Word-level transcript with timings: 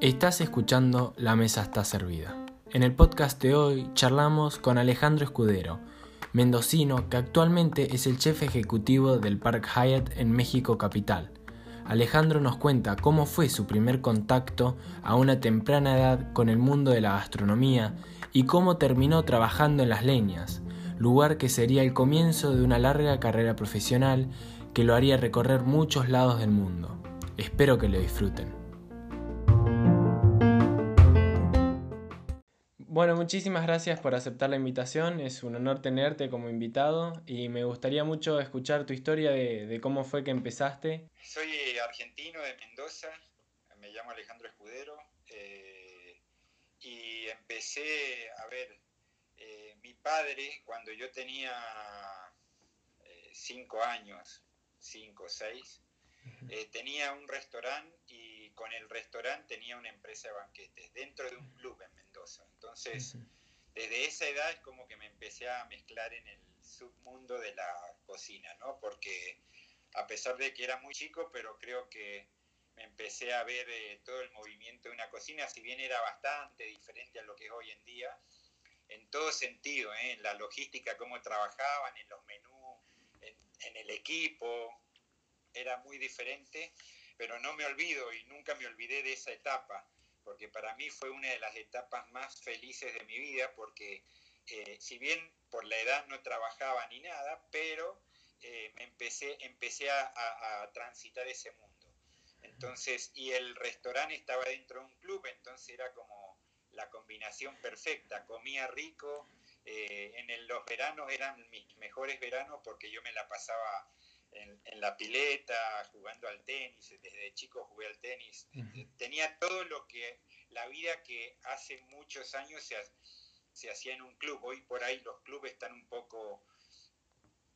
Estás 0.00 0.40
escuchando 0.40 1.14
La 1.16 1.36
Mesa 1.36 1.62
está 1.62 1.84
servida. 1.84 2.36
En 2.72 2.82
el 2.82 2.92
podcast 2.92 3.40
de 3.40 3.54
hoy 3.54 3.88
charlamos 3.94 4.58
con 4.58 4.76
Alejandro 4.76 5.24
Escudero, 5.24 5.78
mendocino 6.32 7.08
que 7.08 7.16
actualmente 7.16 7.94
es 7.94 8.08
el 8.08 8.18
jefe 8.18 8.46
ejecutivo 8.46 9.18
del 9.18 9.38
Park 9.38 9.68
Hyatt 9.76 10.18
en 10.18 10.32
México 10.32 10.78
Capital. 10.78 11.30
Alejandro 11.86 12.40
nos 12.40 12.56
cuenta 12.56 12.96
cómo 12.96 13.24
fue 13.24 13.48
su 13.48 13.66
primer 13.66 14.00
contacto 14.00 14.76
a 15.04 15.14
una 15.14 15.38
temprana 15.38 15.96
edad 15.96 16.32
con 16.32 16.48
el 16.48 16.58
mundo 16.58 16.90
de 16.90 17.02
la 17.02 17.12
gastronomía 17.12 17.94
y 18.32 18.46
cómo 18.46 18.78
terminó 18.78 19.22
trabajando 19.22 19.84
en 19.84 19.90
las 19.90 20.04
leñas, 20.04 20.62
lugar 20.98 21.36
que 21.38 21.48
sería 21.48 21.82
el 21.82 21.92
comienzo 21.92 22.54
de 22.54 22.64
una 22.64 22.80
larga 22.80 23.20
carrera 23.20 23.54
profesional 23.54 24.28
que 24.74 24.82
lo 24.82 24.94
haría 24.96 25.16
recorrer 25.16 25.60
muchos 25.60 26.08
lados 26.08 26.40
del 26.40 26.50
mundo. 26.50 27.00
Espero 27.36 27.78
que 27.78 27.88
lo 27.88 28.00
disfruten. 28.00 28.52
Bueno, 32.78 33.16
muchísimas 33.16 33.66
gracias 33.66 34.00
por 34.00 34.14
aceptar 34.14 34.50
la 34.50 34.56
invitación. 34.56 35.20
Es 35.20 35.42
un 35.42 35.56
honor 35.56 35.80
tenerte 35.80 36.28
como 36.28 36.48
invitado 36.48 37.22
y 37.26 37.48
me 37.48 37.64
gustaría 37.64 38.04
mucho 38.04 38.40
escuchar 38.40 38.84
tu 38.84 38.92
historia 38.92 39.30
de, 39.30 39.80
cómo 39.80 40.04
fue 40.04 40.22
que 40.22 40.30
empezaste. 40.30 41.08
Soy 41.22 41.78
argentino 41.78 42.40
de 42.40 42.56
Mendoza, 42.56 43.08
me 43.78 43.90
llamo 43.90 44.10
Alejandro 44.10 44.48
Escudero 44.48 44.96
eh, 45.28 46.20
y 46.80 47.26
empecé, 47.26 48.28
a 48.38 48.46
ver, 48.46 48.78
eh, 49.38 49.76
mi 49.82 49.94
padre 49.94 50.62
cuando 50.64 50.92
yo 50.92 51.10
tenía 51.10 51.52
eh, 53.02 53.30
cinco 53.32 53.82
años, 53.82 54.43
cinco 54.84 55.24
o 55.24 55.28
seis, 55.28 55.80
tenía 56.72 57.12
un 57.12 57.28
restaurante 57.28 57.96
y 58.06 58.50
con 58.50 58.72
el 58.72 58.88
restaurante 58.88 59.56
tenía 59.56 59.76
una 59.76 59.88
empresa 59.88 60.28
de 60.28 60.34
banquetes 60.34 60.92
dentro 60.92 61.28
de 61.28 61.36
un 61.36 61.50
club 61.54 61.80
en 61.82 61.94
Mendoza. 61.94 62.44
Entonces, 62.54 63.16
desde 63.74 64.04
esa 64.04 64.28
edad 64.28 64.50
es 64.50 64.60
como 64.60 64.86
que 64.86 64.96
me 64.96 65.06
empecé 65.06 65.48
a 65.48 65.64
mezclar 65.66 66.12
en 66.14 66.26
el 66.28 66.40
submundo 66.62 67.38
de 67.38 67.54
la 67.54 67.96
cocina, 68.06 68.54
¿no? 68.54 68.78
Porque 68.80 69.40
a 69.94 70.06
pesar 70.06 70.36
de 70.36 70.52
que 70.54 70.64
era 70.64 70.78
muy 70.78 70.94
chico, 70.94 71.30
pero 71.32 71.58
creo 71.58 71.88
que 71.88 72.28
me 72.76 72.84
empecé 72.84 73.32
a 73.32 73.44
ver 73.44 73.68
eh, 73.70 74.00
todo 74.04 74.20
el 74.20 74.30
movimiento 74.32 74.88
de 74.88 74.94
una 74.94 75.08
cocina, 75.10 75.48
si 75.48 75.60
bien 75.60 75.80
era 75.80 76.00
bastante 76.00 76.64
diferente 76.64 77.20
a 77.20 77.22
lo 77.22 77.36
que 77.36 77.46
es 77.46 77.50
hoy 77.50 77.70
en 77.70 77.84
día, 77.84 78.18
en 78.88 79.08
todo 79.10 79.30
sentido, 79.32 79.94
¿eh? 79.94 80.12
en 80.12 80.22
la 80.22 80.34
logística, 80.34 80.96
cómo 80.96 81.20
trabajaban, 81.22 81.96
en 81.96 82.08
los 82.08 82.24
menús, 82.24 82.53
en 83.60 83.76
el 83.76 83.90
equipo, 83.90 84.82
era 85.52 85.76
muy 85.78 85.98
diferente, 85.98 86.72
pero 87.16 87.38
no 87.40 87.54
me 87.54 87.64
olvido 87.64 88.12
y 88.12 88.24
nunca 88.24 88.54
me 88.56 88.66
olvidé 88.66 89.02
de 89.02 89.12
esa 89.12 89.32
etapa 89.32 89.88
porque 90.24 90.48
para 90.48 90.74
mí 90.74 90.90
fue 90.90 91.10
una 91.10 91.28
de 91.28 91.38
las 91.38 91.54
etapas 91.54 92.10
más 92.10 92.40
felices 92.40 92.92
de 92.94 93.04
mi 93.04 93.18
vida, 93.18 93.54
porque 93.54 94.02
eh, 94.48 94.76
si 94.80 94.98
bien 94.98 95.32
por 95.50 95.64
la 95.66 95.78
edad 95.78 96.06
no 96.06 96.20
trabajaba 96.22 96.86
ni 96.88 97.00
nada, 97.00 97.46
pero 97.50 98.02
eh, 98.42 98.72
empecé, 98.78 99.36
empecé 99.40 99.90
a, 99.90 100.70
transitar 100.72 101.26
ese 101.28 101.52
mundo. 101.52 101.94
Entonces, 102.42 103.12
y 103.14 103.30
el 103.32 103.54
restaurante 103.56 104.14
estaba 104.14 104.44
dentro 104.44 104.80
de 104.80 104.86
un 104.86 104.94
club, 104.96 105.24
entonces 105.26 105.68
era 105.68 105.92
como 105.92 106.38
la 106.72 106.88
combinación 106.90 107.56
perfecta, 107.60 108.24
comía 108.26 108.66
rico, 108.68 109.28
eh, 109.64 110.12
en 110.16 110.46
los 110.46 110.64
veranos 110.66 111.10
eran 111.12 111.48
mis 111.50 111.76
mejores 111.76 112.20
veranos 112.20 112.60
porque 112.62 112.90
yo 112.90 113.00
me 113.02 113.12
la 113.12 113.26
pasaba 113.28 113.90
en, 114.32 114.80
la 114.80 114.96
pileta, 114.96 115.84
jugando 115.92 116.28
al 116.28 116.44
tenis, 116.44 116.94
desde 117.00 117.34
chico 117.34 117.64
jugué 117.64 117.86
al 117.86 117.98
tenis. 117.98 118.48
Tenía 118.98 119.38
todo 119.38 119.64
lo 119.64 119.86
que, 119.86 120.20
la 120.50 120.66
vida 120.66 121.02
que 121.02 121.38
hace 121.44 121.80
muchos 121.88 122.34
años 122.34 122.62
se, 122.62 122.76
se 123.52 123.70
hacía 123.70 123.94
en 123.94 124.02
un 124.02 124.14
club. 124.16 124.40
Hoy 124.42 124.60
por 124.62 124.82
ahí 124.82 125.00
los 125.00 125.20
clubes 125.22 125.52
están 125.52 125.72
un 125.72 125.86
poco 125.88 126.44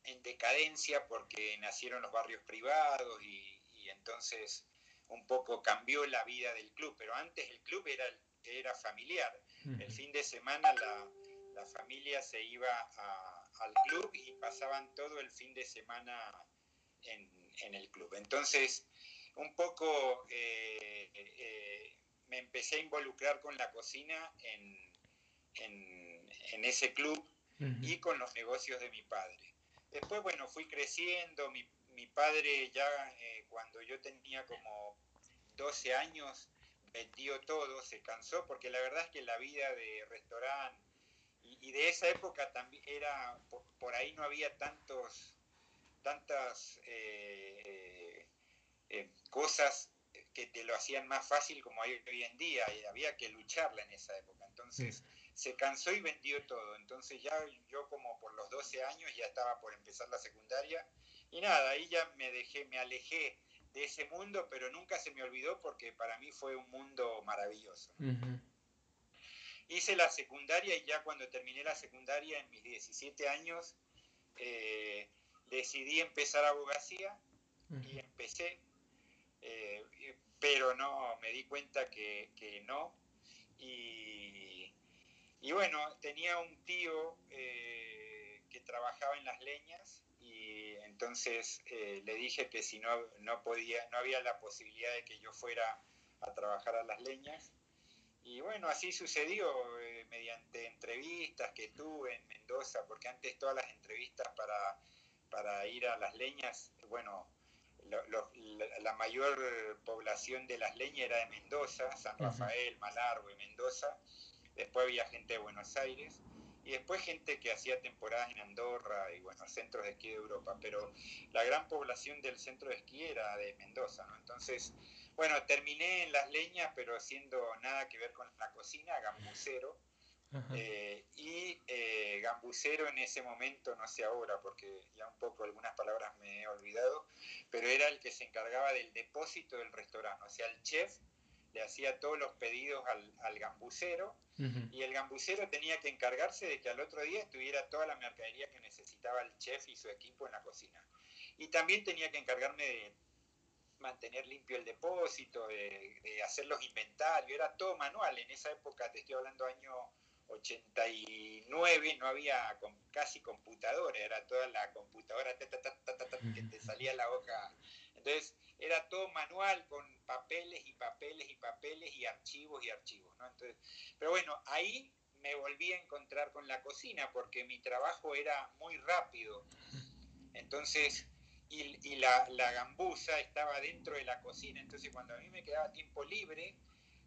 en 0.03 0.23
decadencia 0.23 1.05
porque 1.07 1.57
nacieron 1.59 2.01
los 2.01 2.11
barrios 2.11 2.41
privados 2.43 3.21
y, 3.21 3.55
entonces 3.89 4.67
un 5.07 5.25
poco 5.25 5.63
cambió 5.63 6.05
la 6.05 6.23
vida 6.23 6.53
del 6.53 6.71
club, 6.73 6.95
pero 6.97 7.15
antes 7.15 7.49
el 7.49 7.59
club 7.61 7.87
era, 7.87 8.05
era 8.43 8.75
familiar. 8.75 9.35
El 9.65 9.91
fin 9.91 10.11
de 10.11 10.23
semana 10.23 10.71
la, 10.75 11.07
la 11.59 11.65
familia 11.65 12.21
se 12.21 12.41
iba 12.41 12.67
al 13.59 13.73
club 13.87 14.09
y 14.13 14.31
pasaban 14.33 14.93
todo 14.95 15.19
el 15.19 15.29
fin 15.29 15.53
de 15.53 15.65
semana 15.65 16.15
en, 17.03 17.75
el 17.75 17.89
club. 17.89 18.13
Entonces, 18.15 18.87
un 19.35 19.53
poco 19.55 20.25
eh, 20.29 21.11
eh, 21.13 21.97
me 22.29 22.37
empecé 22.39 22.77
a 22.77 22.79
involucrar 22.79 23.41
con 23.41 23.57
la 23.57 23.69
cocina 23.71 24.33
en, 24.43 24.79
ese 26.63 26.93
club 26.93 27.19
y 27.81 27.97
con 27.97 28.17
los 28.19 28.33
negocios 28.35 28.79
de 28.79 28.89
mi 28.89 29.01
padre. 29.03 29.55
Después, 29.91 30.21
bueno, 30.21 30.47
fui 30.47 30.67
creciendo, 30.67 31.51
mi, 31.51 31.67
padre 32.13 32.71
ya 32.71 32.87
eh, 33.17 33.45
cuando 33.49 33.81
yo 33.81 33.99
tenía 33.99 34.45
como 34.45 34.97
12 35.55 35.93
años 35.95 36.49
vendió 36.93 37.39
todo, 37.41 37.81
se 37.81 38.01
cansó, 38.01 38.45
porque 38.47 38.69
la 38.69 38.79
verdad 38.79 39.03
es 39.05 39.11
que 39.11 39.21
la 39.21 39.37
vida 39.37 39.73
de 39.75 40.05
restaurante 40.09 40.88
y, 41.61 41.71
de 41.71 41.89
esa 41.89 42.07
época 42.09 42.51
también 42.51 42.83
era, 42.87 43.39
por 43.79 43.95
ahí 43.95 44.13
no 44.13 44.23
había 44.23 44.57
tantos 44.57 45.35
tantas 46.01 46.79
eh, 46.85 48.25
eh, 48.89 49.09
cosas 49.29 49.89
que 50.33 50.47
te 50.47 50.63
lo 50.63 50.73
hacían 50.75 51.07
más 51.07 51.27
fácil 51.27 51.61
como 51.61 51.81
hay 51.81 52.01
hoy 52.07 52.23
en 52.23 52.37
día, 52.37 52.65
y 52.73 52.85
había 52.85 53.15
que 53.17 53.29
lucharla 53.29 53.83
en 53.83 53.91
esa 53.91 54.17
época. 54.17 54.45
Entonces 54.47 55.03
se 55.33 55.55
cansó 55.55 55.91
y 55.91 55.99
vendió 55.99 56.45
todo. 56.45 56.75
Entonces 56.77 57.21
ya 57.21 57.33
yo 57.67 57.87
como 57.89 58.19
por 58.19 58.33
los 58.33 58.49
12 58.49 58.83
años 58.83 59.15
ya 59.15 59.25
estaba 59.25 59.59
por 59.61 59.73
empezar 59.73 60.09
la 60.09 60.17
secundaria 60.17 60.85
y 61.31 61.41
nada, 61.41 61.69
ahí 61.71 61.87
ya 61.89 62.05
me 62.17 62.31
dejé, 62.31 62.65
me 62.65 62.79
alejé 62.79 63.39
de 63.73 63.83
ese 63.83 64.05
mundo, 64.05 64.47
pero 64.49 64.69
nunca 64.71 64.97
se 64.97 65.11
me 65.11 65.23
olvidó 65.23 65.61
porque 65.61 65.93
para 65.93 66.17
mí 66.17 66.31
fue 66.31 66.55
un 66.55 66.69
mundo 66.69 67.21
maravilloso. 67.23 67.93
Hice 69.69 69.95
la 69.95 70.09
secundaria 70.09 70.75
y 70.75 70.83
ya 70.85 71.03
cuando 71.03 71.27
terminé 71.29 71.63
la 71.63 71.75
secundaria 71.75 72.39
en 72.39 72.49
mis 72.49 72.63
17 72.63 73.29
años, 73.29 73.75
decidí 75.49 75.99
empezar 75.99 76.45
abogacía 76.45 77.17
y 77.83 77.99
empecé, 77.99 78.59
eh, 79.41 79.85
pero 80.39 80.75
no, 80.75 81.17
me 81.21 81.31
di 81.31 81.43
cuenta 81.43 81.89
que, 81.89 82.63
no. 82.65 82.95
Y, 83.59 84.71
bueno, 85.51 85.79
tenía 86.01 86.37
un 86.39 86.63
tío 86.65 87.17
eh, 87.29 88.41
que 88.49 88.59
trabajaba 88.61 89.17
en 89.17 89.25
las 89.25 89.41
leñas 89.41 90.03
y 90.19 90.75
entonces 90.85 91.61
eh, 91.65 92.01
le 92.05 92.15
dije 92.15 92.49
que 92.49 92.63
si 92.63 92.79
no, 92.79 92.89
no 93.19 93.43
podía, 93.43 93.87
no 93.91 93.97
había 93.97 94.21
la 94.21 94.39
posibilidad 94.39 94.93
de 94.93 95.03
que 95.05 95.19
yo 95.19 95.33
fuera 95.33 95.81
a 96.21 96.33
trabajar 96.33 96.75
a 96.75 96.83
las 96.83 97.01
leñas. 97.01 97.51
Y 98.23 98.41
bueno, 98.41 98.67
así 98.67 98.91
sucedió 98.91 99.51
mediante 100.09 100.67
entrevistas 100.67 101.51
que 101.53 101.69
tuve 101.69 102.15
en 102.15 102.27
Mendoza, 102.27 102.85
porque 102.87 103.07
antes 103.07 103.37
todas 103.39 103.55
las 103.55 103.69
entrevistas 103.71 104.27
para 104.35 104.77
para 105.29 105.65
ir 105.67 105.87
a 105.87 105.97
las 105.97 106.13
leñas, 106.15 106.71
bueno, 106.89 107.27
la, 108.81 108.93
mayor 108.93 109.79
población 109.85 110.45
de 110.47 110.57
las 110.57 110.75
leñas 110.75 111.05
era 111.05 111.17
de 111.17 111.27
Mendoza, 111.27 111.95
San 111.95 112.17
Rafael, 112.17 112.77
Malargo 112.79 113.29
y 113.29 113.35
Mendoza. 113.35 113.97
Después 114.55 114.85
había 114.85 115.05
gente 115.05 115.33
de 115.33 115.39
Buenos 115.39 115.75
Aires 115.77 116.19
y 116.63 116.71
después 116.71 117.01
gente 117.01 117.39
que 117.39 117.51
hacía 117.51 117.79
temporadas 117.81 118.29
en 118.31 118.39
Andorra 118.39 119.11
y 119.13 119.19
bueno, 119.21 119.47
centros 119.47 119.83
de 119.85 119.91
esquí 119.91 120.09
de 120.09 120.15
Europa, 120.15 120.57
pero 120.61 120.93
la 121.31 121.43
gran 121.43 121.67
población 121.67 122.21
del 122.21 122.37
centro 122.37 122.69
de 122.69 122.75
esquí 122.75 123.03
era 123.03 123.37
de 123.37 123.53
Mendoza, 123.55 124.05
¿no? 124.07 124.15
Entonces, 124.17 124.73
bueno, 125.15 125.41
terminé 125.43 126.03
en 126.03 126.11
las 126.11 126.29
leñas, 126.29 126.71
pero 126.75 126.95
haciendo 126.95 127.43
nada 127.61 127.87
que 127.89 127.97
ver 127.97 128.11
con 128.13 128.27
la 128.37 128.51
cocina, 128.51 128.99
gambucero, 128.99 129.77
eh, 130.53 131.05
y 131.15 131.59
eh, 131.65 132.19
Gambucero 132.21 132.87
en 132.87 132.99
ese 132.99 133.23
momento, 133.23 133.75
no 133.75 133.87
sé 133.87 134.03
ahora, 134.03 134.39
porque 134.41 134.83
ya 134.95 135.07
un 135.07 135.17
poco 135.17 135.43
algunas 135.43 135.73
palabras 135.75 136.15
me 136.19 136.43
he 136.43 136.47
olvidado, 136.47 137.07
pero 137.49 137.67
era 137.67 137.87
el 137.87 137.99
que 137.99 138.11
se 138.11 138.25
encargaba 138.25 138.71
del 138.73 138.93
depósito 138.93 139.57
del 139.57 139.71
restaurante. 139.71 140.23
O 140.23 140.29
sea, 140.29 140.45
el 140.47 140.61
chef 140.61 140.93
le 141.53 141.61
hacía 141.61 141.99
todos 141.99 142.17
los 142.17 142.31
pedidos 142.33 142.85
al, 142.87 143.13
al 143.23 143.39
gambucero 143.39 144.15
y 144.71 144.83
el 144.83 144.93
gambucero 144.93 145.49
tenía 145.49 145.77
que 145.81 145.89
encargarse 145.89 146.45
de 146.47 146.61
que 146.61 146.69
al 146.69 146.79
otro 146.79 147.01
día 147.01 147.19
estuviera 147.19 147.67
toda 147.67 147.85
la 147.85 147.97
mercadería 147.97 148.49
que 148.49 148.61
necesitaba 148.61 149.21
el 149.21 149.37
chef 149.37 149.67
y 149.67 149.75
su 149.75 149.89
equipo 149.89 150.27
en 150.27 150.31
la 150.31 150.41
cocina. 150.41 150.81
Y 151.37 151.49
también 151.49 151.83
tenía 151.83 152.09
que 152.09 152.19
encargarme 152.19 152.65
de 152.65 152.93
mantener 153.79 154.25
limpio 154.27 154.55
el 154.55 154.63
depósito, 154.63 155.45
de, 155.47 155.99
de 156.03 156.23
hacer 156.23 156.45
los 156.45 156.63
inventarios, 156.63 157.35
era 157.35 157.53
todo 157.57 157.75
manual. 157.75 158.17
En 158.17 158.31
esa 158.31 158.49
época, 158.49 158.89
te 158.93 158.99
estoy 158.99 159.15
hablando 159.15 159.45
año 159.45 159.73
89 160.29 161.97
no 161.97 162.07
había 162.07 162.57
casi 162.91 163.19
computadora, 163.19 163.99
era 163.99 164.25
toda 164.25 164.47
la 164.47 164.71
computadora 164.71 165.35
que 165.37 165.47
te 165.47 166.61
salía 166.61 166.93
la 166.95 167.09
hoja. 167.11 167.53
Entonces 167.95 168.35
era 168.59 168.87
todo 168.89 169.07
manual 169.09 169.65
con 169.67 169.85
papeles 170.05 170.61
y 170.65 170.73
papeles 170.73 171.29
y 171.29 171.35
papeles 171.35 171.95
y 171.95 172.05
archivos 172.05 172.63
y 172.63 172.69
archivos. 172.69 173.17
¿no? 173.17 173.27
Entonces, 173.27 173.57
pero 173.97 174.11
bueno, 174.11 174.37
ahí 174.45 174.91
me 175.21 175.35
volví 175.35 175.73
a 175.73 175.81
encontrar 175.81 176.31
con 176.31 176.47
la 176.47 176.61
cocina 176.61 177.11
porque 177.11 177.43
mi 177.45 177.59
trabajo 177.59 178.15
era 178.15 178.49
muy 178.59 178.77
rápido. 178.77 179.45
Entonces, 180.33 181.07
y, 181.49 181.95
la, 181.95 182.27
la, 182.29 182.51
gambuza 182.51 183.19
estaba 183.19 183.59
dentro 183.59 183.95
de 183.95 184.03
la 184.03 184.21
cocina. 184.21 184.61
Entonces, 184.61 184.91
cuando 184.93 185.15
a 185.15 185.17
mí 185.17 185.29
me 185.29 185.43
quedaba 185.43 185.71
tiempo 185.71 186.03
libre, 186.03 186.55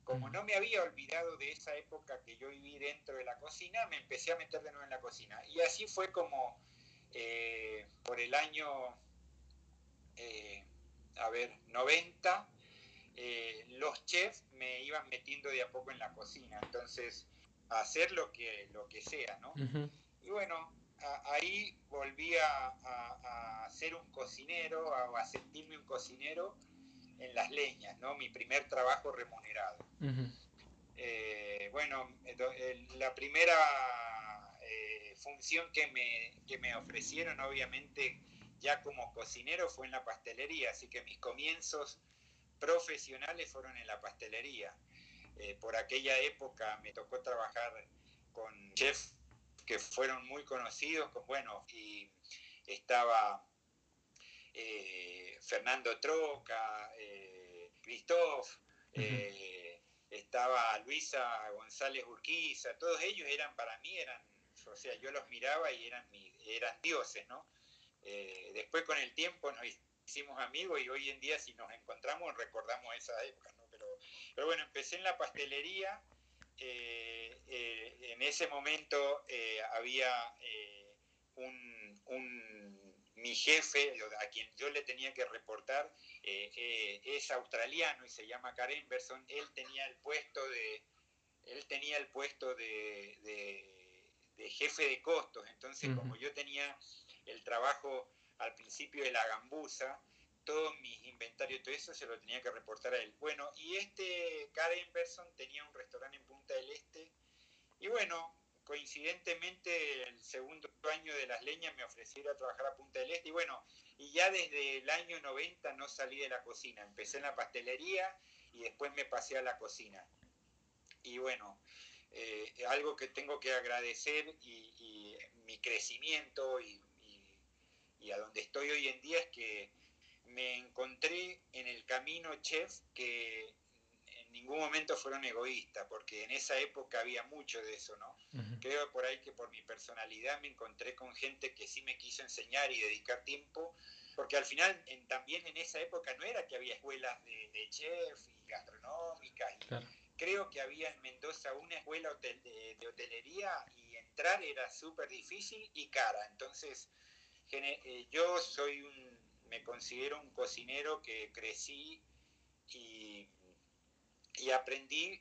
como 0.04 0.28
no 0.30 0.42
me 0.42 0.54
había 0.54 0.82
olvidado 0.82 1.36
de 1.36 1.52
esa 1.52 1.76
época 1.76 2.20
que 2.22 2.36
yo 2.36 2.48
viví 2.48 2.78
dentro 2.78 3.16
de 3.16 3.24
la 3.24 3.38
cocina, 3.38 3.86
me 3.86 3.96
empecé 3.96 4.32
a 4.32 4.36
meter 4.36 4.60
de 4.62 4.70
nuevo 4.72 4.84
en 4.84 4.90
la 4.90 5.00
cocina. 5.00 5.40
Y 5.46 5.60
así 5.60 5.86
fue 5.86 6.10
como 6.10 6.60
eh, 7.14 7.86
por 8.02 8.18
el 8.20 8.34
año, 8.34 8.68
eh, 10.16 10.64
a 11.16 11.28
ver, 11.30 11.52
90, 11.68 12.48
eh, 13.16 13.64
los 13.68 14.04
chefs 14.06 14.44
me 14.54 14.82
iban 14.82 15.08
metiendo 15.08 15.50
de 15.50 15.62
a 15.62 15.70
poco 15.70 15.90
en 15.90 15.98
la 15.98 16.12
cocina. 16.12 16.58
Entonces, 16.62 17.26
a 17.70 17.80
hacer 17.80 18.12
lo 18.12 18.32
que, 18.32 18.68
lo 18.72 18.88
que 18.88 19.00
sea, 19.00 19.38
¿no? 19.40 19.54
Y 20.22 20.30
bueno, 20.30 20.72
ahí 21.24 21.76
volví 21.88 22.34
a, 22.36 23.68
ser 23.70 23.94
un 23.94 24.12
cocinero, 24.12 24.94
a, 24.94 25.20
a 25.20 25.24
sentirme 25.24 25.78
un 25.78 25.84
cocinero 25.84 26.56
en 27.18 27.34
las 27.34 27.50
leñas, 27.50 27.98
¿no? 28.00 28.14
Mi 28.16 28.28
primer 28.28 28.68
trabajo 28.68 29.12
remunerado. 29.12 29.78
Eh, 30.96 31.68
bueno, 31.72 32.08
la 32.96 33.14
primera 33.14 33.54
eh, 34.60 35.14
función 35.16 35.66
que 35.72 35.86
me, 35.88 36.34
que 36.46 36.58
me 36.58 36.74
ofrecieron, 36.74 37.40
obviamente, 37.40 38.20
ya 38.62 38.80
como 38.82 39.12
cocinero 39.12 39.68
fue 39.68 39.86
en 39.86 39.92
la 39.92 40.04
pastelería, 40.04 40.70
así 40.70 40.88
que 40.88 41.02
mis 41.02 41.18
comienzos 41.18 42.00
profesionales 42.58 43.50
fueron 43.50 43.76
en 43.76 43.86
la 43.86 44.00
pastelería. 44.00 44.74
Eh, 45.36 45.56
por 45.60 45.76
aquella 45.76 46.18
época 46.20 46.78
me 46.82 46.92
tocó 46.92 47.20
trabajar 47.20 47.72
con 48.32 48.74
chefs 48.74 49.14
que 49.66 49.78
fueron 49.78 50.26
muy 50.26 50.44
conocidos, 50.44 51.10
bueno, 51.26 51.64
y 51.72 52.10
estaba 52.66 53.44
Fernando 55.40 55.98
Troca, 55.98 56.92
eh, 56.98 57.70
eh, 58.94 59.82
estaba 60.10 60.78
Luisa 60.80 61.50
González 61.50 62.04
Urquiza, 62.06 62.76
todos 62.78 63.00
ellos 63.02 63.28
eran 63.28 63.54
para 63.56 63.76
mí, 63.78 63.98
eran, 63.98 64.22
o 64.66 64.76
sea, 64.76 64.94
yo 64.96 65.10
los 65.10 65.28
miraba 65.28 65.70
y 65.72 65.86
eran, 65.86 66.06
eran 66.46 66.80
dioses, 66.82 67.26
¿no? 67.28 67.46
Eh, 68.04 68.50
después 68.54 68.84
con 68.84 68.98
el 68.98 69.12
tiempo 69.14 69.52
nos 69.52 69.64
hicimos 70.04 70.40
amigos 70.40 70.80
y 70.80 70.88
hoy 70.88 71.10
en 71.10 71.20
día 71.20 71.38
si 71.38 71.54
nos 71.54 71.70
encontramos 71.72 72.36
recordamos 72.36 72.94
esa 72.96 73.12
época, 73.24 73.52
¿no? 73.56 73.66
Pero, 73.70 73.86
pero 74.34 74.46
bueno, 74.46 74.62
empecé 74.64 74.96
en 74.96 75.04
la 75.04 75.16
pastelería, 75.16 76.02
en 76.58 78.22
ese 78.22 78.46
momento 78.48 79.24
había 79.72 80.10
un 81.34 81.72
mi 83.22 83.34
jefe, 83.34 83.94
a 84.20 84.28
quien 84.30 84.48
yo 84.56 84.68
le 84.70 84.82
tenía 84.82 85.14
que 85.14 85.24
reportar, 85.24 85.90
eh, 86.22 86.50
eh, 86.56 87.00
es 87.04 87.30
australiano 87.30 88.04
y 88.04 88.08
se 88.10 88.26
llama 88.26 88.54
Karen 88.54 88.80
Emberson. 88.80 89.24
Él 89.28 89.48
tenía 89.54 89.86
el 89.86 89.94
puesto 89.96 90.46
de, 90.48 90.82
él 91.46 91.64
tenía 91.66 91.96
el 91.98 92.08
puesto 92.08 92.54
de, 92.54 93.18
jefe 94.36 94.88
de 94.88 95.00
costos. 95.00 95.46
Entonces, 95.50 95.90
como 95.96 96.16
yo 96.16 96.32
tenía 96.34 96.76
el 97.26 97.42
trabajo 97.44 98.08
al 98.38 98.54
principio 98.54 99.04
de 99.04 99.12
la 99.12 99.26
gambusa, 99.26 100.00
todos 100.44 100.78
mis 100.80 101.04
inventarios, 101.04 101.62
todo 101.62 101.74
eso 101.74 101.94
se 101.94 102.06
lo 102.06 102.18
tenía 102.18 102.42
que 102.42 102.50
reportar 102.50 102.94
a 102.94 102.98
él. 102.98 103.14
Bueno, 103.20 103.50
y 103.56 103.76
este 103.76 104.50
Karen 104.52 104.86
Emberson 104.86 105.26
tenía 105.36 105.64
un 105.64 105.74
restaurante 105.74 106.16
en 106.16 106.24
Punta 106.24 106.54
del 106.54 106.70
Este. 106.70 107.10
Y 107.78 107.88
bueno, 107.88 108.34
coincidentemente 108.64 110.02
el 110.08 110.20
segundo 110.22 110.68
año 110.92 111.14
de 111.14 111.26
las 111.26 111.42
leñas 111.42 111.74
me 111.76 111.84
ofrecieron 111.84 112.34
a 112.34 112.38
trabajar 112.38 112.66
a 112.66 112.76
Punta 112.76 113.00
del 113.00 113.12
Este 113.12 113.28
y 113.28 113.32
bueno, 113.32 113.64
y 113.98 114.12
ya 114.12 114.30
desde 114.30 114.78
el 114.78 114.90
año 114.90 115.20
90 115.20 115.72
no 115.74 115.88
salí 115.88 116.18
de 116.18 116.28
la 116.28 116.42
cocina, 116.42 116.82
empecé 116.82 117.18
en 117.18 117.24
la 117.24 117.36
pastelería 117.36 118.16
y 118.52 118.62
después 118.62 118.92
me 118.94 119.04
pasé 119.04 119.38
a 119.38 119.42
la 119.42 119.56
cocina. 119.58 120.04
Y 121.04 121.18
bueno, 121.18 121.60
eh, 122.12 122.52
algo 122.68 122.94
que 122.94 123.08
tengo 123.08 123.40
que 123.40 123.52
agradecer 123.52 124.34
y, 124.42 125.16
mi 125.44 125.58
crecimiento 125.58 126.60
y, 126.60 126.80
y 128.02 128.10
a 128.10 128.18
donde 128.18 128.40
estoy 128.40 128.70
hoy 128.70 128.88
en 128.88 129.00
día 129.00 129.18
es 129.18 129.26
que 129.28 129.70
me 130.26 130.58
encontré 130.58 131.40
en 131.52 131.66
el 131.66 131.84
camino 131.84 132.34
chef 132.42 132.80
que 132.94 133.54
ningún 134.32 134.58
momento 134.58 134.96
fueron 134.96 135.24
egoístas, 135.24 135.86
porque 135.88 136.24
en 136.24 136.30
esa 136.30 136.58
época 136.58 137.00
había 137.00 137.22
mucho 137.24 137.62
de 137.62 137.74
eso, 137.74 137.96
¿no? 137.96 138.16
Creo 138.60 138.90
por 138.90 139.04
ahí 139.04 139.18
que 139.20 139.32
por 139.32 139.50
mi 139.50 139.60
personalidad 139.62 140.40
me 140.40 140.48
encontré 140.48 140.94
con 140.94 141.14
gente 141.14 141.54
que 141.54 141.68
sí 141.68 141.82
me 141.82 141.98
quiso 141.98 142.22
enseñar 142.22 142.72
y 142.72 142.80
dedicar 142.80 143.22
tiempo, 143.24 143.76
porque 144.16 144.36
al 144.36 144.44
final 144.44 144.82
también 145.06 145.46
en 145.46 145.56
esa 145.56 145.80
época 145.80 146.14
no 146.16 146.24
era 146.24 146.46
que 146.46 146.56
había 146.56 146.74
escuelas 146.74 147.22
de, 147.24 147.68
chef 147.70 148.18
y 148.28 148.46
gastronómicas. 148.48 149.54
Creo 150.16 150.48
que 150.50 150.60
había 150.60 150.90
en 150.90 151.00
Mendoza 151.02 151.52
una 151.54 151.76
escuela 151.76 152.12
de, 152.14 152.76
hotelería 152.86 153.50
y 153.76 153.96
entrar 153.96 154.42
era 154.42 154.70
súper 154.70 155.08
difícil 155.08 155.70
y 155.74 155.88
cara. 155.88 156.26
Entonces, 156.30 156.88
yo 158.10 158.38
soy 158.38 158.82
un, 158.82 159.18
me 159.48 159.62
considero 159.62 160.20
un 160.20 160.30
cocinero 160.30 161.02
que 161.02 161.30
crecí 161.32 162.02
y 162.68 163.28
y 164.38 164.50
aprendí 164.50 165.20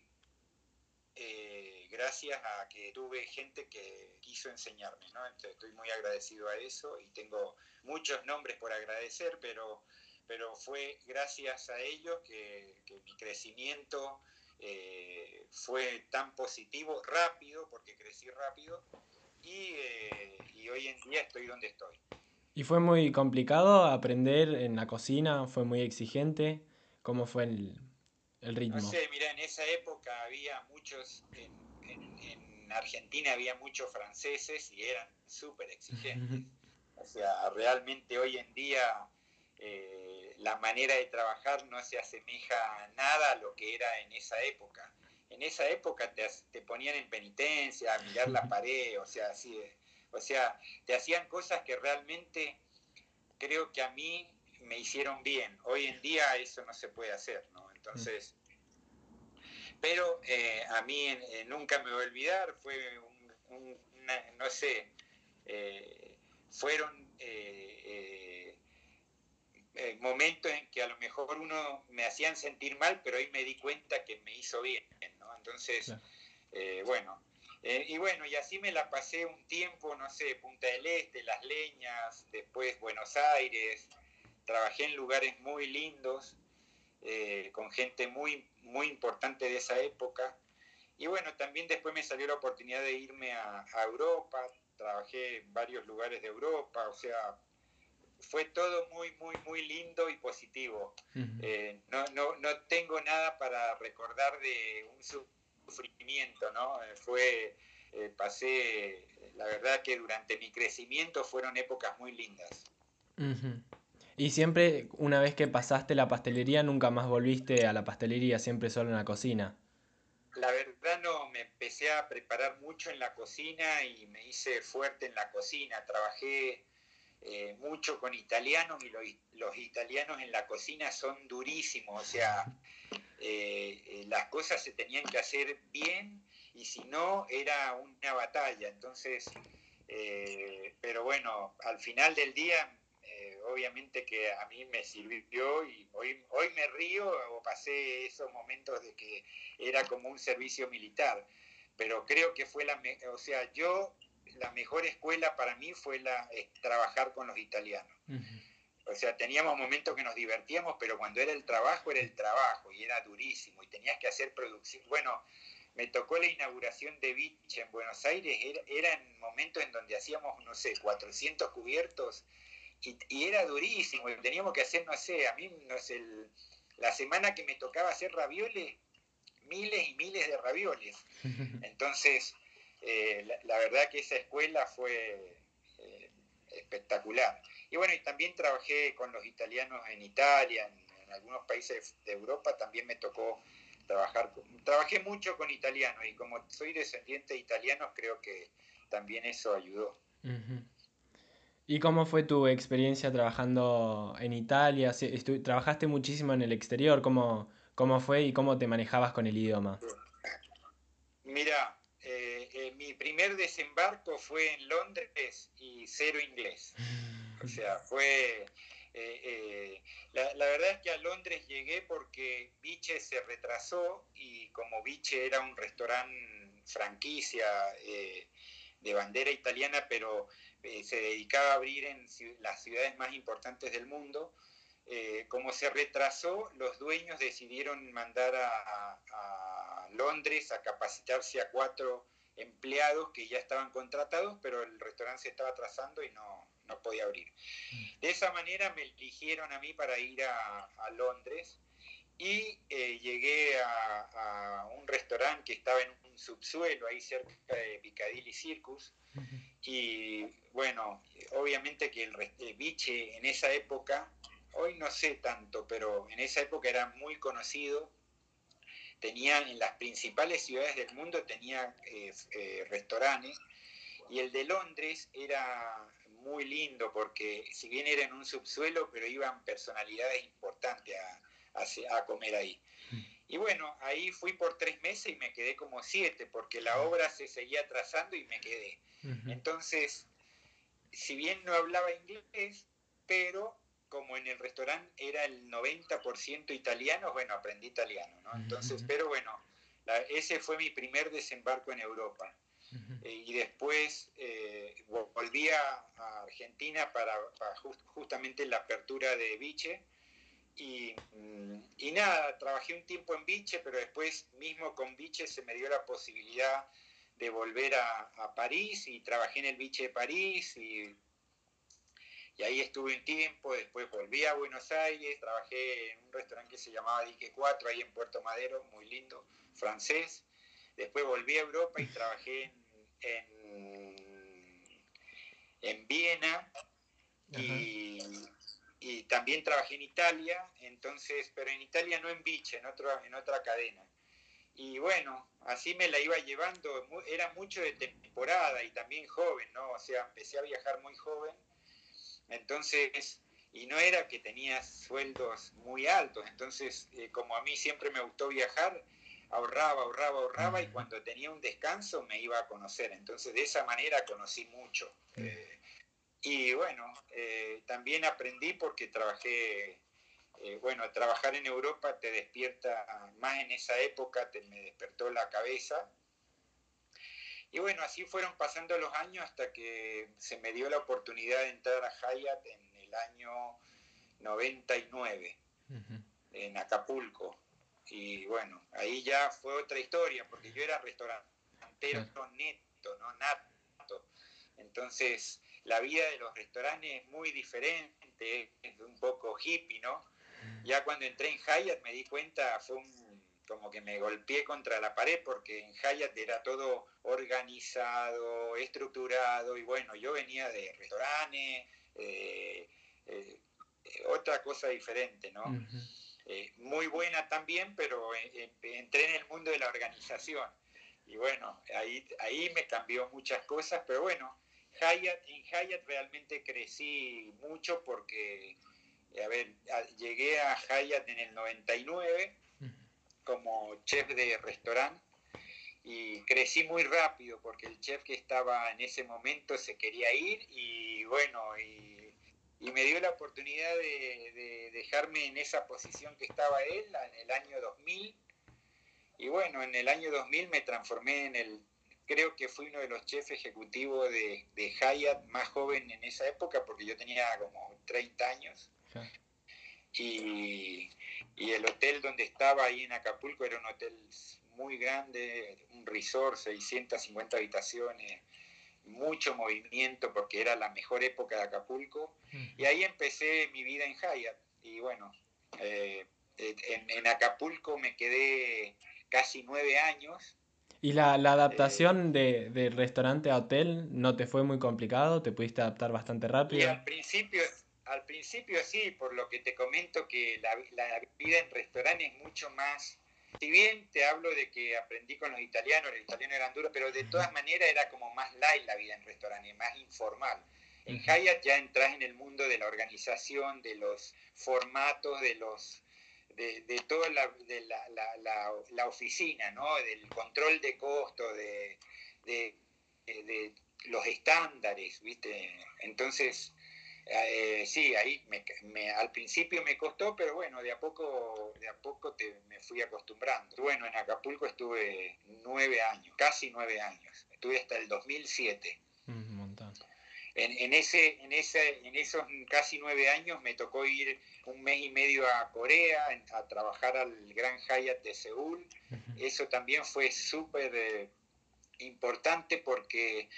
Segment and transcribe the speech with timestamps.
[1.16, 5.20] eh, gracias a que tuve gente que quiso enseñarme, ¿no?
[5.28, 9.84] estoy muy agradecido a eso y tengo muchos nombres por agradecer, pero,
[10.26, 14.22] pero fue gracias a ellos que, mi crecimiento
[14.60, 18.84] eh, fue tan positivo, rápido, porque crecí rápido,
[19.44, 22.00] y, eh, y hoy en día estoy donde estoy.
[22.54, 25.48] ¿Y fue muy complicado aprender en la cocina?
[25.48, 26.62] ¿Fue muy exigente?
[27.02, 27.80] ¿Cómo fue el,
[28.42, 28.78] ritmo?
[28.78, 35.08] No sé, mira, en esa época había muchos, en, Argentina había muchos franceses y eran
[35.26, 36.42] súper exigentes.
[36.96, 39.10] o sea, realmente hoy en día
[39.58, 42.56] eh, la manera de trabajar no se asemeja
[42.98, 44.94] nada a lo que era en esa época.
[45.30, 49.58] En esa época te, te ponían en penitencia, a mirar la pared, o sea, así
[50.12, 52.58] o sea, te hacían cosas que realmente
[53.38, 54.30] creo que a mí
[54.62, 55.58] me hicieron bien.
[55.64, 57.72] Hoy en día eso no se puede hacer, ¿no?
[57.76, 58.36] Entonces,
[59.82, 63.00] pero eh, a mí eh, nunca me voy a olvidar, fue
[63.50, 63.78] un,
[64.38, 64.88] no sé,
[65.46, 66.18] eh,
[66.52, 67.10] fueron
[70.00, 73.56] momentos en que a lo mejor uno me hacían sentir mal, pero ahí me di
[73.58, 74.84] cuenta que me hizo bien,
[75.20, 75.28] ¿no?
[75.38, 75.94] Entonces,
[76.86, 77.22] bueno,
[77.64, 81.44] y bueno, y así me la pasé un tiempo, no sé, Punta del Este, Las
[81.46, 83.88] Leñas, después Buenos Aires,
[84.46, 86.38] trabajé en lugares muy lindos,
[87.54, 90.36] con gente muy muy importante de esa época.
[90.98, 94.40] Y bueno, también después me salió la oportunidad de irme a, Europa,
[94.78, 97.38] trabajé en varios lugares de Europa, o sea,
[98.20, 100.94] fue todo muy, muy, muy lindo y positivo.
[101.42, 105.04] Eh, no, no, no, tengo nada para recordar de un
[105.72, 106.84] sufrimiento, ¿no?
[106.84, 107.56] Eh, fue,
[107.94, 112.66] eh, pasé, la verdad que durante mi crecimiento fueron épocas muy lindas.
[114.18, 118.70] Y siempre, una vez que pasaste la pastelería, nunca más volviste a la pastelería, siempre
[118.70, 119.56] solo en la cocina.
[120.36, 125.08] La verdad no, me empecé a preparar mucho en la cocina y me hice fuerte
[125.08, 125.84] en la cocina.
[125.86, 126.66] Trabajé
[127.24, 132.46] eh, mucho con italianos y los, italianos en la cocina son durísimos, o sea,
[133.22, 138.68] eh, eh, las cosas se tenían que hacer bien y si no era una batalla.
[138.68, 139.32] Entonces,
[140.82, 142.78] pero bueno, al final del día
[143.46, 148.82] obviamente que a mí me sirvió y hoy, hoy me río o pasé esos momentos
[148.82, 149.24] de que
[149.58, 151.28] era como un servicio militar,
[151.76, 153.96] pero creo que fue la, o sea, yo,
[154.36, 156.30] la mejor escuela para mí fue la,
[156.62, 157.92] trabajar con los italianos.
[158.92, 162.72] O sea, teníamos momentos que nos divertíamos, pero cuando era el trabajo, era el trabajo
[162.72, 164.84] y era durísimo y tenías que hacer producción.
[164.90, 165.24] Bueno,
[165.76, 170.44] me tocó la inauguración de Beach en Buenos Aires, era, eran momentos en donde hacíamos,
[170.44, 172.26] no sé, 400 cubiertos
[172.82, 176.02] y, era durísimo, teníamos que hacer, no sé, a mí, no sé,
[176.78, 178.76] la semana que me tocaba hacer ravioles,
[179.44, 180.96] miles y miles de ravioles.
[181.64, 182.34] Entonces,
[182.82, 185.36] eh, la, verdad que esa escuela fue
[185.78, 186.12] eh,
[186.52, 187.42] espectacular.
[187.72, 192.56] Y bueno, y también trabajé con los italianos en Italia, en, algunos países de Europa,
[192.56, 193.42] también me tocó
[193.86, 194.32] trabajar,
[194.64, 198.50] trabajé mucho con italianos y como soy descendiente de italianos, creo que
[198.90, 200.00] también eso ayudó.
[201.68, 204.94] ¿Y cómo fue tu experiencia trabajando en Italia?
[205.44, 207.02] ¿Trabajaste muchísimo en el exterior?
[207.02, 209.82] ¿Cómo, ¿Cómo fue y cómo te manejabas con el idioma?
[211.24, 216.74] Mira, eh, eh, mi primer desembarco fue en Londres y cero inglés.
[217.44, 218.46] O sea, fue...
[218.94, 219.82] Eh,
[220.12, 225.26] la, la, verdad es que a Londres llegué porque Biche se retrasó y como Biche
[225.26, 227.48] era un restaurante franquicia
[228.82, 230.28] de bandera italiana, pero
[230.64, 232.08] eh, se dedicaba a abrir en
[232.40, 234.34] las ciudades más importantes del mundo.
[234.86, 238.98] Eh, como se retrasó, los dueños decidieron mandar a,
[239.92, 242.08] Londres a capacitarse a cuatro
[242.38, 246.41] empleados que ya estaban contratados, pero el restaurante se estaba atrasando y no,
[246.72, 247.28] no podía abrir.
[248.02, 251.60] De esa manera me eligieron a mí para ir a, Londres
[252.18, 258.34] y eh, llegué a, un restaurante que estaba en un subsuelo ahí cerca de Piccadilly
[258.34, 258.94] Circus
[259.64, 260.24] y
[260.54, 264.12] bueno, obviamente que el biche en esa época,
[264.54, 267.92] hoy no sé tanto, pero en esa época era muy conocido.
[269.00, 273.38] Tenía en las principales ciudades del mundo tenía eh, eh, restaurantes
[274.10, 279.06] y el de Londres era muy lindo porque si bien era en un subsuelo, pero
[279.06, 280.96] iban personalidades importantes
[281.54, 282.62] a, a comer ahí.
[283.28, 287.10] Y bueno, ahí fui por tres meses y me quedé como siete, porque la obra
[287.10, 288.78] se seguía trazando y me quedé.
[289.28, 290.06] Entonces,
[290.92, 292.66] si bien no hablaba inglés,
[293.08, 298.32] pero como en el restaurante era el 90% italiano, bueno, aprendí italiano, ¿no?
[298.36, 299.32] Entonces, pero bueno,
[300.10, 302.34] ese fue mi primer desembarco en Europa.
[303.04, 305.88] Eh, y después eh, volví a,
[306.24, 307.14] Argentina para,
[307.94, 309.84] justamente la apertura de Viche
[310.60, 315.56] Mm, y, nada, trabajé un tiempo en Biche, pero después mismo con Biche se me
[315.56, 316.66] dio la posibilidad
[317.18, 320.96] de volver a, París y trabajé en el Biche de París y,
[322.38, 326.58] y, ahí estuve un tiempo, después volví a Buenos Aires, trabajé en un restaurante que
[326.58, 330.24] se llamaba Dique 4, ahí en Puerto Madero, muy lindo, francés.
[330.78, 332.61] Después volví a Europa y trabajé en,
[333.02, 334.02] en,
[335.88, 336.52] Viena
[337.38, 338.00] y
[338.84, 343.14] y también trabajé en Italia, entonces, pero en Italia no en Biche, en, otro, en
[343.14, 343.86] otra cadena.
[344.56, 349.70] Y bueno, así me la iba llevando, era mucho de temporada y también joven, ¿no?
[349.72, 351.36] O sea, empecé a viajar muy joven,
[352.30, 353.22] entonces,
[353.54, 358.00] y no era que tenía sueldos muy altos, entonces, eh, como a mí siempre me
[358.02, 358.84] gustó viajar,
[359.32, 363.66] ahorraba, ahorraba, ahorraba y cuando tenía un descanso me iba a conocer, entonces de esa
[363.66, 364.94] manera conocí mucho.
[365.16, 365.60] Eh,
[366.22, 369.80] y bueno, eh, también aprendí porque trabajé,
[370.42, 375.30] eh, bueno, trabajar en Europa te despierta, más en esa época te, me despertó la
[375.30, 375.90] cabeza.
[377.54, 381.50] Y bueno, así fueron pasando los años hasta que se me dio la oportunidad de
[381.50, 383.58] entrar a Hyatt en el año
[384.20, 385.38] 99,
[386.32, 387.38] en Acapulco.
[387.92, 394.06] Y bueno, ahí ya fue otra historia, porque yo era restaurantero neto, no nato.
[394.58, 400.06] Entonces, la vida de los restaurantes es muy diferente, es un poco hippie, ¿no?
[400.64, 404.80] Ya cuando entré en Hyatt me di cuenta, fue un, como que me golpeé contra
[404.80, 411.66] la pared porque en Hyatt era todo organizado, estructurado y bueno, yo venía de restaurantes,
[411.96, 412.70] eh,
[413.08, 413.42] eh,
[414.08, 415.44] otra cosa diferente, ¿no?
[416.34, 420.50] Eh, muy buena también, pero entré en el mundo de la organización.
[421.06, 424.34] Y bueno, ahí, ahí me cambió muchas cosas, pero bueno,
[424.80, 428.56] Hyatt, en Hyatt realmente crecí mucho porque,
[429.22, 429.54] a ver,
[429.98, 432.38] llegué a Hyatt en el 99
[433.26, 435.04] como chef de restaurante
[435.84, 440.48] y crecí muy rápido porque el chef que estaba en ese momento se quería ir
[440.50, 441.91] y bueno, y,
[442.70, 447.60] me dio la oportunidad de, dejarme en esa posición que estaba él en el año
[447.60, 448.16] 2000
[449.18, 451.62] y bueno, en el año 2000 me transformé en el,
[452.06, 456.28] creo que fui uno de los chefs ejecutivos de, de Hyatt más joven en esa
[456.28, 458.72] época porque yo tenía como 30 años.
[459.94, 460.90] Y,
[461.36, 463.94] y el hotel donde estaba ahí en Acapulco era un hotel
[464.56, 468.22] muy grande, un resort, 650 habitaciones,
[468.86, 472.16] mucho movimiento porque era la mejor época de Acapulco.
[472.58, 474.38] Y ahí empecé mi vida en Hyatt.
[474.64, 475.12] Y bueno,
[475.60, 476.06] eh,
[476.38, 478.76] en, Acapulco me quedé
[479.10, 480.38] casi nueve años.
[480.84, 485.22] ¿Y la, adaptación de, de, restaurante a hotel no te fue muy complicado?
[485.22, 486.62] ¿Te pudiste adaptar bastante rápido?
[486.62, 487.42] Y al principio,
[487.86, 490.56] al principio sí, por lo que te comento que la,
[491.18, 492.98] vida en restaurante es mucho más...
[493.40, 496.92] Si bien te hablo de que aprendí con los italianos, los italianos eran duros, pero
[496.92, 500.44] de todas maneras era como más light la vida en restaurante, más informal.
[500.86, 505.84] En Hyatt ya entras en el mundo de la organización, de los formatos, de los
[506.36, 509.76] de, de toda la, de la, la, la, oficina, ¿no?
[509.78, 511.78] del control de costos, de,
[512.26, 512.56] de,
[513.86, 515.66] los estándares, ¿viste?
[515.80, 516.54] Entonces,
[517.14, 518.24] eh, sí, ahí
[518.64, 522.60] me, al principio me costó, pero bueno, de a poco, de a poco te, me
[522.60, 523.56] fui acostumbrando.
[523.58, 527.28] Bueno, en Acapulco estuve nueve años, casi nueve años.
[527.32, 528.80] Estuve hasta el 2007.
[529.08, 529.74] Un montón.
[530.36, 534.82] En, en, ese, en, ese, en esos casi nueve años me tocó ir un mes
[534.82, 538.66] y medio a Corea a trabajar al Gran Hyatt de Seúl.
[539.18, 541.10] Eso también fue súper eh,
[541.82, 543.30] importante porque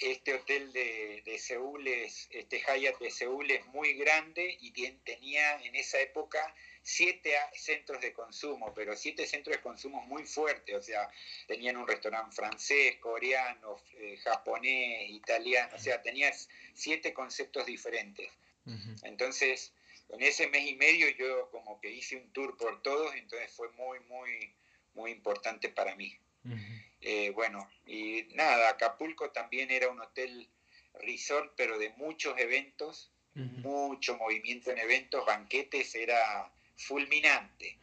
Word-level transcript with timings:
este 0.00 0.34
hotel 0.34 0.72
de, 0.72 1.22
de, 1.24 1.38
Seúl, 1.38 1.86
es, 1.86 2.28
este 2.30 2.60
Hyatt 2.60 2.98
de 2.98 3.10
Seúl 3.10 3.50
es 3.50 3.64
muy 3.66 3.94
grande 3.94 4.56
y 4.60 4.70
tenía 4.70 5.60
en 5.62 5.74
esa 5.74 6.00
época 6.00 6.54
siete 6.82 7.32
centros 7.54 8.00
de 8.00 8.12
consumo, 8.12 8.72
pero 8.74 8.96
siete 8.96 9.26
centros 9.26 9.56
de 9.56 9.62
consumo 9.62 10.02
muy 10.02 10.24
fuertes, 10.24 10.74
o 10.74 10.82
sea, 10.82 11.08
tenían 11.46 11.76
un 11.76 11.86
restaurante 11.86 12.34
francés, 12.34 12.96
coreano, 12.96 13.80
eh, 13.98 14.16
japonés, 14.18 15.10
italiano, 15.10 15.76
o 15.76 15.78
sea, 15.78 16.02
tenías 16.02 16.48
siete 16.74 17.12
conceptos 17.12 17.66
diferentes. 17.66 18.28
Entonces, 19.02 19.72
en 20.08 20.22
ese 20.22 20.48
mes 20.48 20.68
y 20.68 20.74
medio 20.76 21.08
yo 21.16 21.50
como 21.50 21.80
que 21.80 21.90
hice 21.90 22.16
un 22.16 22.32
tour 22.32 22.56
por 22.56 22.80
todos, 22.82 23.14
entonces 23.16 23.50
fue 23.52 23.70
muy, 23.72 23.98
muy, 24.00 24.54
muy 24.94 25.10
importante 25.10 25.68
para 25.68 25.96
mí. 25.96 26.16
Eh, 27.02 27.30
bueno, 27.30 27.68
y 27.86 28.22
nada, 28.34 28.70
Acapulco 28.70 29.30
también 29.30 29.70
era 29.70 29.88
un 29.88 30.00
hotel 30.00 30.48
resort, 30.94 31.52
pero 31.56 31.78
de 31.78 31.90
muchos 31.90 32.38
eventos, 32.38 33.10
mucho 33.34 34.16
movimiento 34.18 34.70
en 34.70 34.78
eventos, 34.78 35.24
banquetes, 35.26 35.94
era 35.94 36.52
fulminante. 36.76 37.76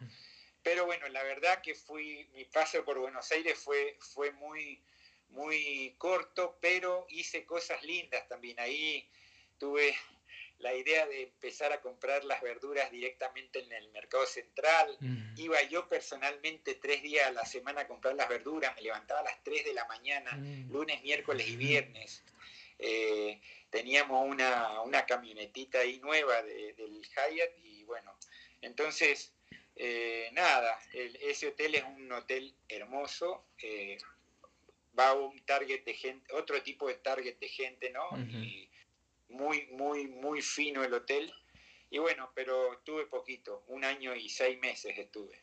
pero 0.62 0.86
bueno, 0.86 1.08
la 1.08 1.22
verdad 1.22 1.60
que 1.62 1.74
fui, 1.74 2.28
mi 2.34 2.44
paso 2.44 2.84
por 2.84 2.98
Buenos 2.98 3.30
Aires 3.32 3.58
fue, 3.58 3.96
fue 4.00 4.32
muy, 4.32 4.82
muy 5.30 5.94
corto, 5.98 6.58
pero 6.60 7.06
hice 7.08 7.44
cosas 7.44 7.82
lindas 7.82 8.26
también. 8.28 8.58
Ahí 8.60 9.08
tuve 9.58 9.96
la 10.58 10.74
idea 10.74 11.06
de 11.06 11.22
empezar 11.22 11.72
a 11.72 11.80
comprar 11.80 12.24
las 12.24 12.42
verduras 12.42 12.90
directamente 12.90 13.60
en 13.60 13.72
el 13.72 13.88
mercado 13.90 14.26
central. 14.26 14.96
Mm. 15.00 15.34
Iba 15.38 15.62
yo 15.64 15.88
personalmente 15.88 16.74
tres 16.74 17.02
días 17.02 17.28
a 17.28 17.32
la 17.32 17.44
semana 17.44 17.82
a 17.82 17.86
comprar 17.86 18.14
las 18.14 18.28
verduras, 18.28 18.74
me 18.74 18.82
levantaba 18.82 19.20
a 19.20 19.24
las 19.24 19.42
3 19.44 19.64
de 19.64 19.74
la 19.74 19.84
mañana, 19.86 20.32
mm. 20.32 20.72
lunes, 20.72 21.02
miércoles 21.02 21.48
y 21.48 21.56
viernes. 21.56 22.24
Eh, 22.78 23.40
teníamos 23.70 24.26
una, 24.26 24.82
una, 24.82 25.04
camionetita 25.04 25.80
ahí 25.80 25.98
nueva 25.98 26.42
del 26.42 27.02
Hyatt 27.02 27.58
y 27.62 27.84
bueno, 27.84 28.16
entonces, 28.62 29.32
eh, 29.76 30.30
nada, 30.32 30.78
ese 30.92 31.48
hotel 31.48 31.74
es 31.74 31.84
un 31.84 32.10
hotel 32.12 32.54
hermoso, 32.68 33.44
eh, 33.62 33.98
va 34.98 35.14
un 35.14 35.38
target 35.44 35.84
de 35.84 35.94
gente, 35.94 36.32
otro 36.34 36.62
tipo 36.62 36.88
de 36.88 36.94
target 36.94 37.38
de 37.38 37.48
gente, 37.48 37.90
¿no? 37.90 38.08
Y 38.18 38.67
muy, 39.28 39.66
muy, 39.66 40.06
muy 40.06 40.42
fino 40.42 40.84
el 40.84 40.94
hotel. 40.94 41.32
Y 41.90 41.98
bueno, 41.98 42.30
pero 42.34 42.80
tuve 42.84 43.06
poquito, 43.06 43.64
un 43.68 43.84
año 43.84 44.14
y 44.14 44.28
seis 44.28 44.58
meses 44.58 44.98
estuve. 44.98 45.42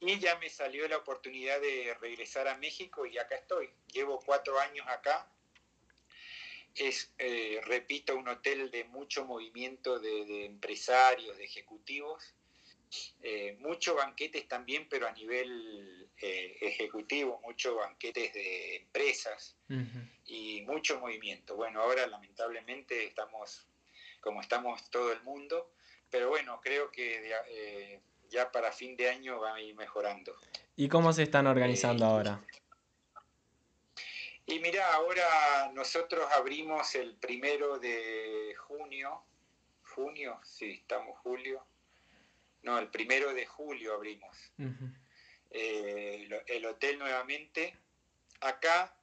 Y 0.00 0.18
ya 0.18 0.38
me 0.38 0.48
salió 0.48 0.86
la 0.88 0.98
oportunidad 0.98 1.60
de 1.60 1.94
regresar 2.00 2.48
a 2.48 2.56
México 2.56 3.04
y 3.04 3.18
acá 3.18 3.34
estoy. 3.34 3.68
Llevo 3.92 4.20
cuatro 4.24 4.58
años 4.60 4.86
acá 4.88 5.28
es, 6.78 7.12
eh, 7.18 7.60
repito, 7.64 8.16
un 8.16 8.28
hotel 8.28 8.70
de 8.70 8.84
mucho 8.84 9.24
movimiento 9.24 9.98
de, 9.98 10.46
empresarios, 10.46 11.36
de 11.36 11.44
ejecutivos, 11.44 12.34
eh, 13.22 13.56
muchos 13.60 13.96
banquetes 13.96 14.46
también, 14.48 14.88
pero 14.88 15.06
a 15.06 15.12
nivel 15.12 16.08
eh, 16.20 16.56
ejecutivo, 16.60 17.40
muchos 17.44 17.76
banquetes 17.76 18.32
de 18.32 18.76
empresas 18.76 19.56
y 20.28 20.62
mucho 20.62 21.00
movimiento. 21.00 21.56
Bueno, 21.56 21.80
ahora 21.80 22.06
lamentablemente 22.06 23.06
estamos 23.06 23.66
como 24.20 24.40
estamos 24.40 24.90
todo 24.90 25.12
el 25.12 25.22
mundo, 25.22 25.72
pero 26.10 26.28
bueno, 26.28 26.60
creo 26.60 26.90
que 26.90 28.00
ya 28.28 28.52
para 28.52 28.72
fin 28.72 28.96
de 28.96 29.08
año 29.08 29.40
va 29.40 29.54
a 29.54 29.60
ir 29.60 29.74
mejorando. 29.74 30.36
¿Y 30.76 30.88
cómo 30.88 31.12
se 31.12 31.22
están 31.24 31.46
organizando 31.46 32.04
ahora? 32.04 32.40
Y 34.46 34.60
mira, 34.60 34.94
ahora 34.94 35.70
nosotros 35.74 36.26
abrimos 36.32 36.94
el 36.94 37.14
primero 37.16 37.78
de 37.78 38.54
junio, 38.56 39.22
junio, 39.94 40.40
sí, 40.42 40.70
estamos 40.80 41.18
julio, 41.18 41.64
no, 42.62 42.78
el 42.78 42.88
primero 42.88 43.34
de 43.34 43.46
julio 43.46 43.94
abrimos 43.94 44.36
eh, 45.50 46.28
el 46.46 46.66
hotel 46.66 46.98
nuevamente. 46.98 47.76
Acá, 48.40 48.94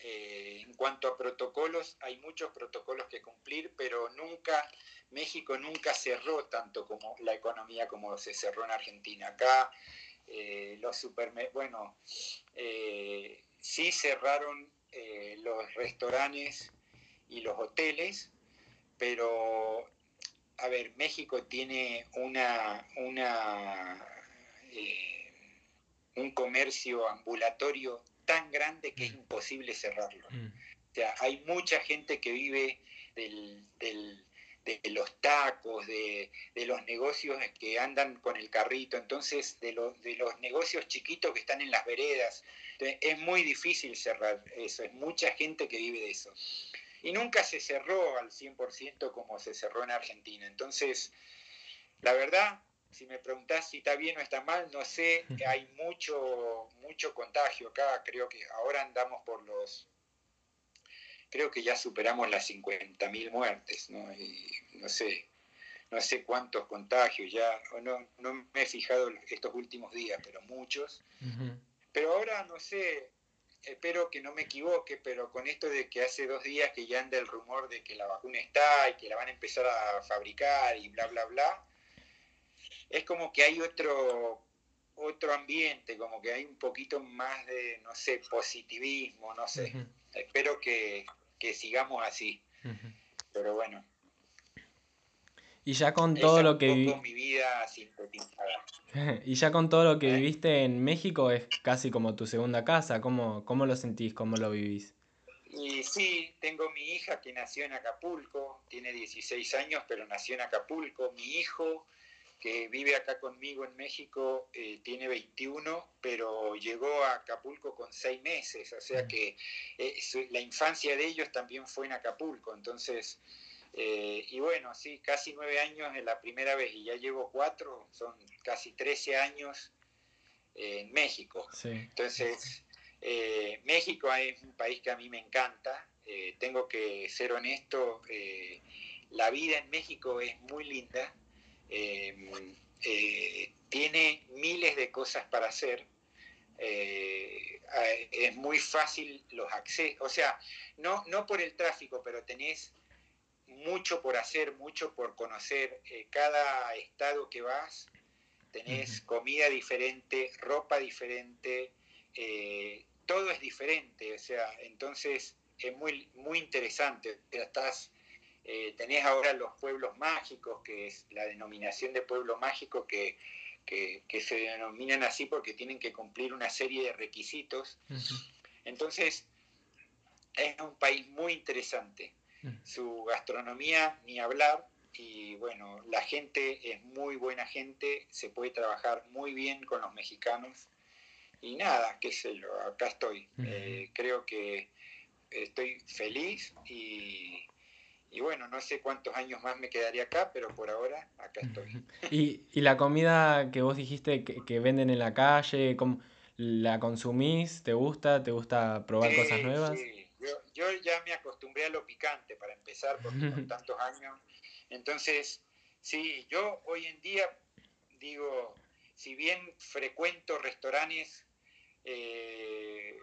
eh, 0.00 0.62
en 0.66 0.74
cuanto 0.74 1.08
a 1.08 1.16
protocolos, 1.16 1.96
hay 2.00 2.16
muchos 2.18 2.52
protocolos 2.52 3.06
que 3.08 3.22
cumplir, 3.22 3.72
pero 3.76 4.08
nunca, 4.10 4.68
México 5.10 5.58
nunca 5.58 5.94
cerró 5.94 6.46
tanto 6.46 6.86
como 6.86 7.14
la 7.20 7.34
economía 7.34 7.86
como 7.86 8.16
se 8.16 8.34
cerró 8.34 8.64
en 8.64 8.72
Argentina. 8.72 9.28
Acá, 9.28 9.70
eh, 10.26 10.76
los 10.80 10.96
supermercados, 10.96 11.54
bueno, 11.54 11.96
sí 13.60 13.92
cerraron 13.92 14.70
eh, 14.92 15.36
los 15.44 15.72
restaurantes 15.74 16.72
y 17.28 17.42
los 17.42 17.56
hoteles, 17.56 18.30
pero, 18.98 19.88
a 20.56 20.68
ver, 20.68 20.92
México 20.96 21.44
tiene 21.44 22.06
una, 22.16 22.84
eh, 24.72 25.52
un 26.16 26.32
comercio 26.32 27.08
ambulatorio 27.08 28.02
tan 28.30 28.52
grande 28.52 28.94
que 28.94 29.06
es 29.06 29.12
mm. 29.12 29.18
imposible 29.18 29.74
cerrarlo. 29.74 30.24
Mm. 30.30 30.46
O 30.46 30.94
sea, 30.94 31.12
hay 31.18 31.42
mucha 31.46 31.80
gente 31.80 32.20
que 32.20 32.30
vive 32.30 32.78
del, 33.16 33.66
de 34.64 34.90
los 34.90 35.20
tacos, 35.20 35.84
de, 35.88 36.30
los 36.54 36.84
negocios 36.84 37.36
que 37.58 37.80
andan 37.80 38.20
con 38.20 38.36
el 38.36 38.48
carrito, 38.48 38.96
entonces 38.96 39.58
de, 39.58 39.72
de 40.02 40.14
los 40.14 40.38
negocios 40.38 40.86
chiquitos 40.86 41.32
que 41.32 41.40
están 41.40 41.60
en 41.60 41.72
las 41.72 41.84
veredas. 41.84 42.44
es 42.78 43.18
muy 43.18 43.42
difícil 43.42 43.96
cerrar 43.96 44.44
eso, 44.56 44.84
es 44.84 44.92
mucha 44.92 45.32
gente 45.32 45.66
que 45.66 45.78
vive 45.78 46.00
de 46.00 46.10
eso. 46.10 46.32
Y 47.02 47.10
nunca 47.10 47.42
se 47.42 47.58
cerró 47.58 48.16
al 48.18 48.30
100% 48.30 49.10
como 49.10 49.40
se 49.40 49.54
cerró 49.54 49.82
en 49.82 49.90
Argentina. 49.90 50.46
Entonces, 50.46 51.12
la 52.02 52.12
verdad, 52.12 52.62
si 52.90 53.06
me 53.06 53.18
preguntás 53.18 53.70
si 53.70 53.78
está 53.78 53.96
bien 53.96 54.18
o 54.18 54.20
está 54.20 54.40
mal, 54.42 54.68
no 54.72 54.84
sé, 54.84 55.24
hay 55.46 55.66
mucho, 55.76 56.68
mucho 56.80 57.14
contagio 57.14 57.68
acá, 57.68 58.02
creo 58.04 58.28
que 58.28 58.42
ahora 58.54 58.82
andamos 58.82 59.22
por 59.24 59.42
los 59.44 59.86
creo 61.30 61.50
que 61.50 61.62
ya 61.62 61.76
superamos 61.76 62.28
las 62.28 62.50
50.000 62.50 63.30
muertes, 63.30 63.88
¿no? 63.90 64.12
Y 64.12 64.50
no 64.72 64.88
sé, 64.88 65.28
no 65.90 66.00
sé 66.00 66.24
cuántos 66.24 66.66
contagios, 66.66 67.32
ya 67.32 67.62
no, 67.82 68.08
no 68.18 68.34
me 68.52 68.62
he 68.62 68.66
fijado 68.66 69.08
estos 69.28 69.54
últimos 69.54 69.92
días, 69.92 70.20
pero 70.24 70.42
muchos. 70.42 71.02
Pero 71.92 72.12
ahora 72.12 72.44
no 72.44 72.58
sé, 72.58 73.10
espero 73.62 74.10
que 74.10 74.20
no 74.20 74.32
me 74.32 74.42
equivoque, 74.42 74.96
pero 74.96 75.30
con 75.30 75.46
esto 75.46 75.68
de 75.68 75.88
que 75.88 76.02
hace 76.02 76.26
dos 76.26 76.42
días 76.42 76.72
que 76.72 76.86
ya 76.86 77.00
anda 77.00 77.18
el 77.18 77.26
rumor 77.26 77.68
de 77.68 77.82
que 77.84 77.94
la 77.94 78.06
vacuna 78.06 78.38
está 78.38 78.90
y 78.90 78.94
que 78.94 79.08
la 79.08 79.16
van 79.16 79.28
a 79.28 79.32
empezar 79.32 79.66
a 79.66 80.02
fabricar 80.02 80.76
y 80.76 80.88
bla, 80.88 81.06
bla, 81.06 81.24
bla, 81.26 81.66
es 82.90 83.04
como 83.04 83.32
que 83.32 83.44
hay 83.44 83.60
otro 83.60 84.42
otro 84.96 85.32
ambiente, 85.32 85.96
como 85.96 86.20
que 86.20 86.32
hay 86.32 86.44
un 86.44 86.56
poquito 86.56 87.00
más 87.00 87.46
de, 87.46 87.80
no 87.82 87.94
sé, 87.94 88.20
positivismo, 88.30 89.32
no 89.34 89.48
sé. 89.48 89.72
Espero 90.12 90.60
que, 90.60 91.06
que 91.38 91.54
sigamos 91.54 92.06
así. 92.06 92.42
Pero 93.32 93.54
bueno. 93.54 93.82
Y 95.64 95.72
ya 95.72 95.94
con 95.94 96.14
todo 96.14 96.42
lo 96.42 96.58
que 96.58 96.74
mi 96.74 97.14
vida 97.14 97.66
y 99.24 99.34
ya 99.34 99.52
con 99.52 99.68
todo 99.68 99.84
lo 99.84 99.98
que 99.98 100.10
¿Eh? 100.10 100.16
viviste 100.16 100.64
en 100.64 100.82
México 100.82 101.30
es 101.30 101.46
casi 101.62 101.90
como 101.90 102.16
tu 102.16 102.26
segunda 102.26 102.64
casa. 102.64 103.00
¿Cómo, 103.00 103.44
¿Cómo 103.44 103.66
lo 103.66 103.76
sentís? 103.76 104.12
¿Cómo 104.14 104.36
lo 104.36 104.50
vivís? 104.50 104.94
Y 105.46 105.82
sí, 105.82 106.34
tengo 106.40 106.70
mi 106.70 106.94
hija 106.94 107.20
que 107.20 107.32
nació 107.32 107.64
en 107.64 107.72
Acapulco, 107.72 108.62
tiene 108.68 108.92
16 108.92 109.54
años, 109.54 109.82
pero 109.88 110.06
nació 110.06 110.34
en 110.34 110.42
Acapulco. 110.42 111.12
Mi 111.12 111.38
hijo 111.38 111.86
que 112.40 112.68
vive 112.68 112.96
acá 112.96 113.20
conmigo 113.20 113.64
en 113.66 113.76
México, 113.76 114.48
eh, 114.54 114.80
tiene 114.82 115.06
21, 115.08 115.90
pero 116.00 116.56
llegó 116.56 117.04
a 117.04 117.16
Acapulco 117.16 117.74
con 117.74 117.92
6 117.92 118.22
meses, 118.22 118.72
o 118.72 118.80
sea 118.80 119.06
que 119.06 119.36
eh, 119.76 120.00
la 120.30 120.40
infancia 120.40 120.96
de 120.96 121.04
ellos 121.04 121.30
también 121.32 121.68
fue 121.68 121.86
en 121.86 121.92
Acapulco, 121.92 122.54
entonces, 122.54 123.20
eh, 123.74 124.24
y 124.26 124.40
bueno, 124.40 124.74
sí, 124.74 125.00
casi 125.00 125.34
9 125.34 125.60
años 125.60 125.94
en 125.94 126.06
la 126.06 126.18
primera 126.20 126.56
vez 126.56 126.74
y 126.74 126.84
ya 126.84 126.96
llevo 126.96 127.30
4, 127.30 127.88
son 127.90 128.14
casi 128.42 128.72
13 128.72 129.16
años 129.16 129.72
en 130.54 130.90
México. 130.92 131.46
Entonces, 131.62 132.64
México 133.64 134.12
es 134.14 134.42
un 134.42 134.56
país 134.56 134.80
que 134.80 134.90
a 134.90 134.96
mí 134.96 135.10
me 135.10 135.18
encanta, 135.18 135.88
tengo 136.38 136.66
que 136.66 137.08
ser 137.08 137.32
honesto, 137.32 138.00
la 139.10 139.30
vida 139.30 139.58
en 139.58 139.70
México 139.70 140.20
es 140.20 140.40
muy 140.40 140.64
linda 140.64 141.14
Em, 141.70 142.56
eh, 142.84 143.52
tiene 143.68 144.26
miles 144.30 144.74
de 144.76 144.90
cosas 144.90 145.24
para 145.26 145.48
hacer. 145.48 145.86
Eh, 146.58 147.60
es 148.10 148.34
muy 148.34 148.58
fácil 148.58 149.24
los 149.30 149.50
accesos, 149.52 149.98
o 150.00 150.08
sea, 150.08 150.38
no, 150.76 151.04
no 151.06 151.24
por 151.24 151.40
el 151.40 151.54
tráfico, 151.54 152.02
pero 152.04 152.24
tenés 152.24 152.74
mucho 153.46 154.02
por 154.02 154.16
hacer, 154.16 154.52
mucho 154.56 154.94
por 154.94 155.14
conocer. 155.14 155.80
Eh, 155.84 156.08
cada 156.10 156.74
estado 156.74 157.30
que 157.30 157.42
vas, 157.42 157.86
tenés 158.50 159.00
comida 159.02 159.48
diferente, 159.48 160.32
ropa 160.38 160.78
diferente, 160.78 161.72
todo 163.06 163.30
es 163.30 163.40
diferente, 163.40 164.12
o 164.12 164.18
sea, 164.18 164.52
entonces 164.62 165.36
es 165.58 165.76
muy, 165.76 166.08
muy 166.14 166.38
interesante. 166.38 167.20
Estás 167.30 167.92
eh, 168.44 168.74
tenés 168.76 169.04
ahora 169.04 169.32
los 169.32 169.52
pueblos 169.60 169.96
mágicos, 169.98 170.62
que 170.64 170.86
es 170.86 171.06
la 171.10 171.24
denominación 171.24 171.92
de 171.92 172.02
pueblo 172.02 172.38
mágico 172.38 172.86
que, 172.86 173.18
se 173.66 174.34
denominan 174.34 175.04
así 175.04 175.26
porque 175.26 175.54
tienen 175.54 175.78
que 175.78 175.92
cumplir 175.92 176.32
una 176.34 176.50
serie 176.50 176.82
de 176.82 176.92
requisitos. 176.92 177.78
Entonces, 178.64 179.26
es 180.36 180.60
un 180.60 180.74
país 180.76 181.06
muy 181.08 181.34
interesante. 181.34 182.14
Su 182.64 183.04
gastronomía, 183.04 184.00
ni 184.06 184.18
hablar, 184.18 184.66
y 184.92 185.36
bueno, 185.36 185.82
la 185.88 186.02
gente 186.02 186.72
es 186.72 186.82
muy 186.82 187.16
buena 187.16 187.46
gente, 187.46 188.06
se 188.10 188.30
puede 188.30 188.50
trabajar 188.50 189.04
muy 189.10 189.34
bien 189.34 189.64
con 189.64 189.80
los 189.80 189.92
mexicanos. 189.94 190.68
Y 191.40 191.56
nada, 191.56 191.98
qué 192.00 192.12
sé 192.12 192.36
yo, 192.36 192.48
acá 192.62 192.88
estoy. 192.88 193.28
Eh, 193.38 193.90
creo 193.94 194.26
que 194.26 194.70
estoy 195.30 195.80
feliz 195.80 196.54
y, 196.66 197.46
y 198.10 198.20
bueno, 198.20 198.48
no 198.48 198.60
sé 198.60 198.80
cuántos 198.80 199.14
años 199.16 199.42
más 199.42 199.56
me 199.58 199.70
quedaría 199.70 200.04
acá, 200.04 200.32
pero 200.32 200.48
por 200.54 200.68
ahora 200.68 201.08
acá 201.18 201.40
estoy. 201.42 201.84
¿Y, 202.10 202.42
y 202.52 202.60
la 202.60 202.76
comida 202.76 203.50
que 203.52 203.62
vos 203.62 203.76
dijiste 203.76 204.24
que, 204.24 204.44
que 204.44 204.58
venden 204.58 204.90
en 204.90 204.98
la 204.98 205.14
calle, 205.14 205.76
¿la 206.36 206.80
consumís? 206.80 207.62
¿Te 207.62 207.72
gusta? 207.72 208.22
¿Te 208.22 208.32
gusta 208.32 208.84
probar 208.86 209.14
cosas 209.14 209.42
nuevas? 209.42 209.78
Sí. 209.78 210.06
Yo, 210.18 210.28
yo, 210.52 210.70
ya 210.82 211.02
me 211.06 211.14
acostumbré 211.14 211.64
a 211.64 211.70
lo 211.70 211.86
picante 211.86 212.36
para 212.36 212.52
empezar, 212.52 212.98
porque 213.02 213.30
con 213.30 213.46
tantos 213.46 213.78
años. 213.80 214.18
Entonces, 214.68 215.42
sí, 215.80 216.26
yo 216.28 216.62
hoy 216.66 216.84
en 216.86 217.00
día 217.00 217.24
digo, 217.98 218.54
si 218.94 219.14
bien 219.14 219.54
frecuento 219.56 220.36
restaurantes 220.38 221.24
eh, 221.84 222.98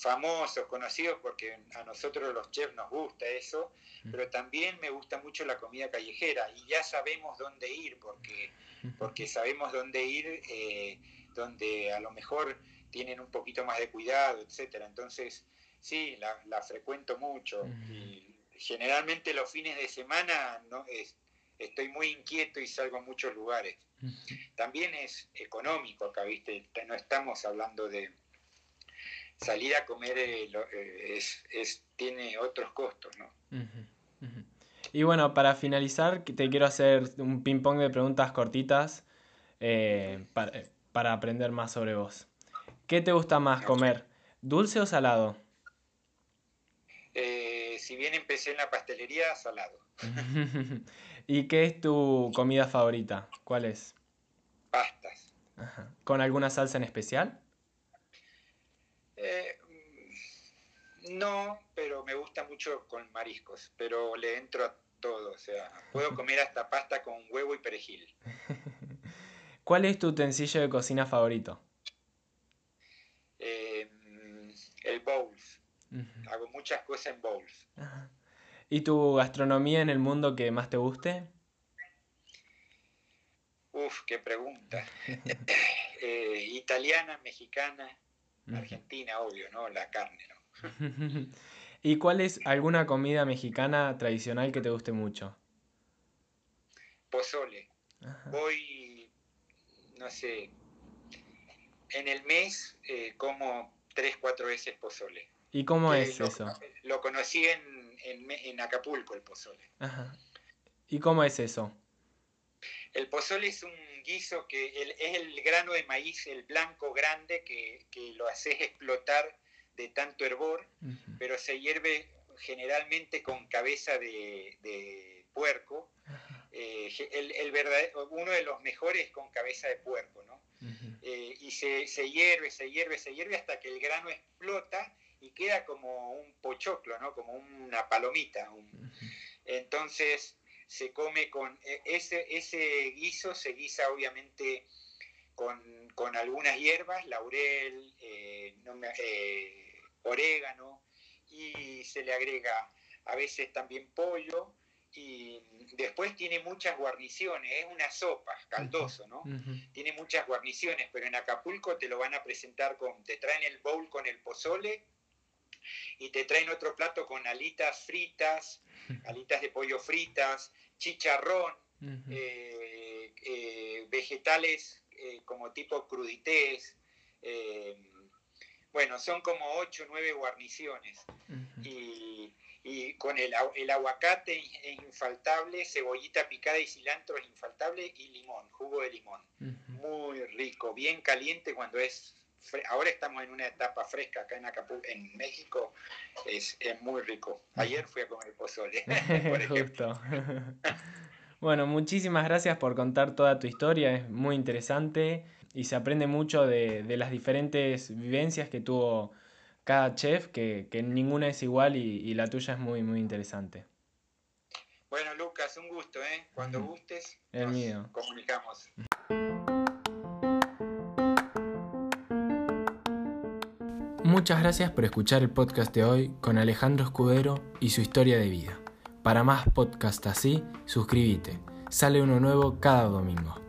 famosos, 0.00 0.66
conocidos, 0.66 1.18
porque 1.20 1.58
a 1.74 1.82
nosotros 1.84 2.32
los 2.32 2.50
chefs 2.50 2.74
nos 2.74 2.88
gusta 2.90 3.26
eso, 3.26 3.72
pero 4.10 4.28
también 4.30 4.78
me 4.80 4.90
gusta 4.90 5.18
mucho 5.18 5.44
la 5.44 5.56
comida 5.56 5.90
callejera 5.90 6.50
y 6.50 6.66
ya 6.66 6.82
sabemos 6.82 7.36
dónde 7.38 7.72
ir, 7.72 7.98
porque, 7.98 8.50
porque 8.98 9.26
sabemos 9.26 9.72
dónde 9.72 10.04
ir, 10.04 10.42
eh, 10.48 10.98
donde 11.34 11.92
a 11.92 12.00
lo 12.00 12.10
mejor 12.10 12.58
tienen 12.90 13.20
un 13.20 13.30
poquito 13.30 13.64
más 13.64 13.78
de 13.78 13.90
cuidado, 13.90 14.40
etcétera. 14.40 14.86
Entonces, 14.86 15.44
sí, 15.80 16.16
la, 16.16 16.40
la 16.46 16.62
frecuento 16.62 17.18
mucho 17.18 17.66
y 17.90 18.34
generalmente 18.58 19.32
los 19.34 19.50
fines 19.50 19.76
de 19.76 19.88
semana 19.88 20.62
no 20.70 20.84
es, 20.86 21.16
estoy 21.58 21.88
muy 21.88 22.08
inquieto 22.08 22.60
y 22.60 22.66
salgo 22.66 22.98
a 22.98 23.02
muchos 23.02 23.34
lugares. 23.34 23.76
También 24.54 24.94
es 24.94 25.28
económico 25.34 26.06
acá, 26.06 26.22
¿viste? 26.22 26.68
No 26.86 26.94
estamos 26.94 27.44
hablando 27.44 27.88
de 27.88 28.12
salir 29.40 29.74
a 29.76 29.84
comer, 29.86 30.18
eh, 30.18 30.44
eh, 30.44 31.16
es, 31.16 31.42
es, 31.50 31.84
tiene 31.96 32.38
otros 32.38 32.72
costos, 32.72 33.16
¿no? 33.18 33.30
Y 34.92 35.02
bueno, 35.02 35.34
para 35.34 35.54
finalizar, 35.54 36.24
te 36.24 36.50
quiero 36.50 36.66
hacer 36.66 37.04
un 37.18 37.42
ping-pong 37.42 37.78
de 37.78 37.90
preguntas 37.90 38.32
cortitas 38.32 39.04
eh, 39.60 40.24
para, 40.32 40.64
para, 40.92 41.12
aprender 41.12 41.50
más 41.50 41.72
sobre 41.72 41.94
vos. 41.94 42.26
¿Qué 42.86 43.00
te 43.00 43.12
gusta 43.12 43.38
más 43.38 43.64
comer, 43.64 44.06
dulce 44.40 44.80
o 44.80 44.86
salado? 44.86 45.36
si 47.78 47.96
bien 47.96 48.12
empecé 48.12 48.50
en 48.50 48.58
la 48.58 48.68
pastelería, 48.68 49.34
salado. 49.34 49.78
¿Y 51.26 51.48
qué 51.48 51.64
es 51.64 51.80
tu 51.80 52.30
comida 52.34 52.66
favorita? 52.66 53.30
¿Cuál 53.44 53.64
es? 53.64 53.94
Pastas. 54.70 55.32
Ajá. 55.56 55.94
¿Con 56.04 56.20
alguna 56.20 56.50
salsa 56.50 56.76
en 56.76 56.84
especial? 56.84 57.40
Eh, 59.20 59.58
no, 61.10 61.58
pero 61.74 62.04
me 62.04 62.14
gusta 62.14 62.44
mucho 62.44 62.86
con 62.88 63.10
mariscos, 63.12 63.72
pero 63.76 64.16
le 64.16 64.36
entro 64.36 64.64
a 64.64 64.74
todo, 65.00 65.32
o 65.32 65.38
sea, 65.38 65.72
puedo 65.92 66.14
comer 66.14 66.40
hasta 66.40 66.68
pasta 66.68 67.02
con 67.02 67.14
huevo 67.30 67.54
y 67.54 67.58
perejil. 67.58 68.08
¿Cuál 69.64 69.84
es 69.84 69.98
tu 69.98 70.08
utensilio 70.08 70.62
de 70.62 70.68
cocina 70.68 71.04
favorito? 71.06 71.60
Eh, 73.38 73.88
el 74.84 75.00
bowls. 75.00 75.60
Uh 75.90 75.96
-huh. 75.96 76.32
Hago 76.32 76.48
muchas 76.48 76.82
cosas 76.82 77.14
en 77.14 77.20
bowls. 77.20 77.68
¿Y 78.70 78.80
tu 78.82 79.14
gastronomía 79.14 79.80
en 79.80 79.90
el 79.90 79.98
mundo 79.98 80.36
que 80.36 80.50
más 80.50 80.68
te 80.70 80.76
guste? 80.76 81.28
Uf, 83.72 84.02
qué 84.06 84.18
pregunta. 84.18 84.84
eh, 86.02 86.48
italiana, 86.52 87.18
mexicana, 87.18 87.88
argentina, 88.52 89.20
obvio, 89.20 89.50
¿no? 89.50 89.68
La 89.68 89.90
carne, 89.90 90.26
¿no? 90.28 90.37
¿Y 91.82 91.98
cuál 91.98 92.20
es 92.20 92.40
alguna 92.44 92.86
comida 92.86 93.24
mexicana 93.24 93.96
tradicional 93.98 94.50
que 94.52 94.60
te 94.60 94.70
guste 94.70 94.92
mucho? 94.92 95.36
Pozole. 97.10 97.68
Ajá. 98.04 98.30
Voy, 98.30 99.10
no 99.96 100.10
sé, 100.10 100.50
en 101.90 102.08
el 102.08 102.22
mes 102.24 102.76
eh, 102.88 103.14
como 103.16 103.74
tres, 103.94 104.16
cuatro 104.18 104.46
veces 104.46 104.74
pozole. 104.78 105.28
¿Y 105.50 105.64
cómo 105.64 105.94
Eh, 105.94 106.02
es 106.02 106.18
lo, 106.18 106.26
eso? 106.26 106.46
Lo 106.82 107.00
conocí 107.00 107.46
en, 107.46 107.96
en, 108.04 108.30
en 108.30 108.60
Acapulco, 108.60 109.14
el 109.14 109.22
pozole. 109.22 109.70
Ajá. 109.78 110.12
¿Y 110.88 110.98
cómo 110.98 111.24
es 111.24 111.38
eso? 111.38 111.72
El 112.92 113.08
pozole 113.08 113.48
es 113.48 113.62
un 113.62 113.72
guiso 114.04 114.46
que 114.48 114.82
el, 114.82 114.90
es 114.92 115.18
el 115.18 115.42
grano 115.42 115.72
de 115.72 115.84
maíz, 115.84 116.26
el 116.26 116.42
blanco 116.42 116.92
grande, 116.92 117.44
que, 117.44 117.86
que 117.90 118.12
lo 118.14 118.26
haces 118.28 118.60
explotar 118.60 119.38
de 119.78 119.88
tanto 119.88 120.26
hervor, 120.26 120.66
uh 120.82 120.86
-huh. 120.86 121.16
pero 121.18 121.38
se 121.38 121.58
hierve 121.60 122.10
generalmente 122.38 123.22
con 123.22 123.46
cabeza 123.46 123.96
de, 123.98 124.58
de 124.60 125.24
puerco. 125.32 125.90
Uh 126.06 126.10
-huh. 126.10 126.48
eh, 126.52 127.08
el, 127.12 127.30
el 127.32 127.50
verdadero, 127.52 128.08
uno 128.08 128.32
de 128.32 128.42
los 128.42 128.60
mejores 128.60 129.08
con 129.10 129.30
cabeza 129.30 129.68
de 129.68 129.76
puerco, 129.76 130.24
¿no? 130.24 130.34
Uh 130.60 130.66
-huh. 130.66 130.98
eh, 131.02 131.34
y 131.40 131.50
se, 131.52 131.86
se 131.86 132.10
hierve, 132.10 132.50
se 132.50 132.70
hierve, 132.70 132.98
se 132.98 133.14
hierve 133.14 133.36
hasta 133.36 133.60
que 133.60 133.68
el 133.68 133.78
grano 133.78 134.10
explota 134.10 134.80
y 135.20 135.30
queda 135.30 135.64
como 135.64 136.12
un 136.12 136.32
pochoclo, 136.40 136.98
¿no? 136.98 137.14
Como 137.14 137.32
una 137.32 137.88
palomita. 137.88 138.50
Un... 138.50 138.92
Entonces 139.44 140.36
se 140.66 140.92
come 140.92 141.30
con 141.30 141.58
e, 141.62 141.80
ese, 141.84 142.26
ese 142.36 142.90
guiso, 142.96 143.34
se 143.34 143.52
guisa 143.52 143.90
obviamente 143.90 144.66
con, 145.34 145.88
con 145.94 146.16
algunas 146.16 146.58
hierbas, 146.58 147.06
laurel, 147.06 147.94
eh, 148.00 148.54
no 148.64 148.74
me, 148.74 148.88
eh, 148.98 149.67
orégano, 150.08 150.82
y 151.30 151.84
se 151.84 152.02
le 152.02 152.12
agrega 152.12 152.70
a 153.04 153.16
veces 153.16 153.52
también 153.52 153.90
pollo, 153.92 154.54
y 154.92 155.40
después 155.76 156.16
tiene 156.16 156.40
muchas 156.40 156.76
guarniciones, 156.78 157.52
es 157.52 157.66
una 157.70 157.90
sopa, 157.90 158.34
caldoso, 158.48 159.06
¿no? 159.06 159.20
Uh 159.20 159.28
-huh. 159.28 159.72
Tiene 159.72 159.92
muchas 159.92 160.26
guarniciones, 160.26 160.88
pero 160.92 161.06
en 161.06 161.14
Acapulco 161.14 161.76
te 161.76 161.88
lo 161.88 161.98
van 161.98 162.14
a 162.14 162.22
presentar 162.24 162.76
con, 162.78 163.04
te 163.04 163.18
traen 163.18 163.42
el 163.42 163.58
bowl 163.58 163.88
con 163.90 164.06
el 164.06 164.18
pozole, 164.20 164.84
y 165.98 166.10
te 166.10 166.24
traen 166.24 166.48
otro 166.48 166.74
plato 166.74 167.06
con 167.06 167.26
alitas 167.26 167.84
fritas, 167.84 168.62
alitas 169.06 169.40
de 169.42 169.50
pollo 169.50 169.78
fritas, 169.78 170.52
chicharrón, 170.78 171.52
uh 171.80 171.86
-huh. 171.86 172.04
eh, 172.10 173.12
eh, 173.22 173.86
vegetales 173.88 174.82
eh, 174.90 175.20
como 175.24 175.52
tipo 175.52 175.86
crudités. 175.86 176.74
Bueno, 178.72 178.98
son 178.98 179.20
como 179.20 179.44
8 179.56 179.84
o 179.84 179.86
9 179.88 180.12
guarniciones. 180.12 180.98
Uh 181.28 181.32
-huh. 181.32 181.66
y, 181.66 182.34
y, 182.62 182.94
con 182.94 183.18
el, 183.18 183.34
el, 183.54 183.70
aguacate 183.70 184.38
es 184.62 184.78
infaltable, 184.82 185.64
cebollita 185.64 186.28
picada 186.28 186.58
y 186.58 186.66
cilantro 186.66 187.16
es 187.16 187.26
infaltable, 187.26 187.92
y 187.96 188.08
limón, 188.08 188.46
jugo 188.50 188.80
de 188.82 188.90
limón. 188.90 189.20
Uh 189.40 189.44
-huh. 189.44 189.68
Muy 189.68 190.24
rico, 190.36 190.74
bien 190.74 191.00
caliente 191.00 191.54
cuando 191.54 191.78
es 191.78 192.14
ahora 192.70 192.90
estamos 192.90 193.22
en 193.22 193.30
una 193.30 193.46
etapa 193.46 193.84
fresca 193.84 194.20
acá 194.20 194.36
en 194.36 194.46
Acapulco, 194.46 194.82
en 194.88 195.16
México, 195.16 195.74
es, 196.26 196.56
es 196.60 196.80
muy 196.80 197.02
rico. 197.02 197.42
Ayer 197.56 197.86
fui 197.86 198.02
a 198.02 198.08
comer 198.08 198.32
pozole, 198.34 198.84
por 199.28 199.40
ejemplo. 199.40 200.00
bueno, 201.40 201.66
muchísimas 201.66 202.24
gracias 202.24 202.56
por 202.58 202.74
contar 202.74 203.14
toda 203.14 203.38
tu 203.38 203.46
historia, 203.46 203.94
es 203.94 204.08
muy 204.08 204.34
interesante 204.34 205.24
y 205.54 205.64
se 205.64 205.76
aprende 205.76 206.06
mucho 206.06 206.46
de, 206.46 206.82
de 206.82 206.96
las 206.96 207.10
diferentes 207.10 207.96
vivencias 207.96 208.48
que 208.48 208.60
tuvo 208.60 209.12
cada 209.64 209.94
chef, 209.94 210.28
que, 210.28 210.68
que 210.70 210.82
ninguna 210.82 211.28
es 211.28 211.42
igual 211.42 211.76
y, 211.76 211.80
y, 212.00 212.14
la 212.14 212.26
tuya 212.26 212.54
es 212.54 212.58
muy, 212.58 212.82
muy 212.82 213.00
interesante. 213.00 213.66
Bueno, 214.90 215.14
Lucas, 215.14 215.56
un 215.58 215.68
gusto, 215.68 215.98
¿eh? 216.02 216.26
Cuando 216.34 216.62
gustes, 216.62 217.20
El 217.32 217.44
nos 217.48 217.52
mío. 217.52 217.88
comunicamos. 217.92 218.70
Muchas 224.04 224.40
gracias 224.40 224.70
por 224.70 224.84
escuchar 224.84 225.22
el 225.22 225.30
podcast 225.30 225.74
de 225.74 225.84
hoy 225.84 226.10
con 226.20 226.38
Alejandro 226.38 226.86
Escudero 226.86 227.42
y 227.60 227.70
su 227.70 227.82
historia 227.82 228.18
de 228.18 228.28
vida. 228.28 228.58
Para 229.02 229.22
más 229.22 229.48
podcasts 229.50 230.06
así, 230.06 230.42
suscríbete. 230.64 231.38
Sale 231.68 232.00
uno 232.00 232.18
nuevo 232.20 232.58
cada 232.58 232.84
domingo. 232.84 233.47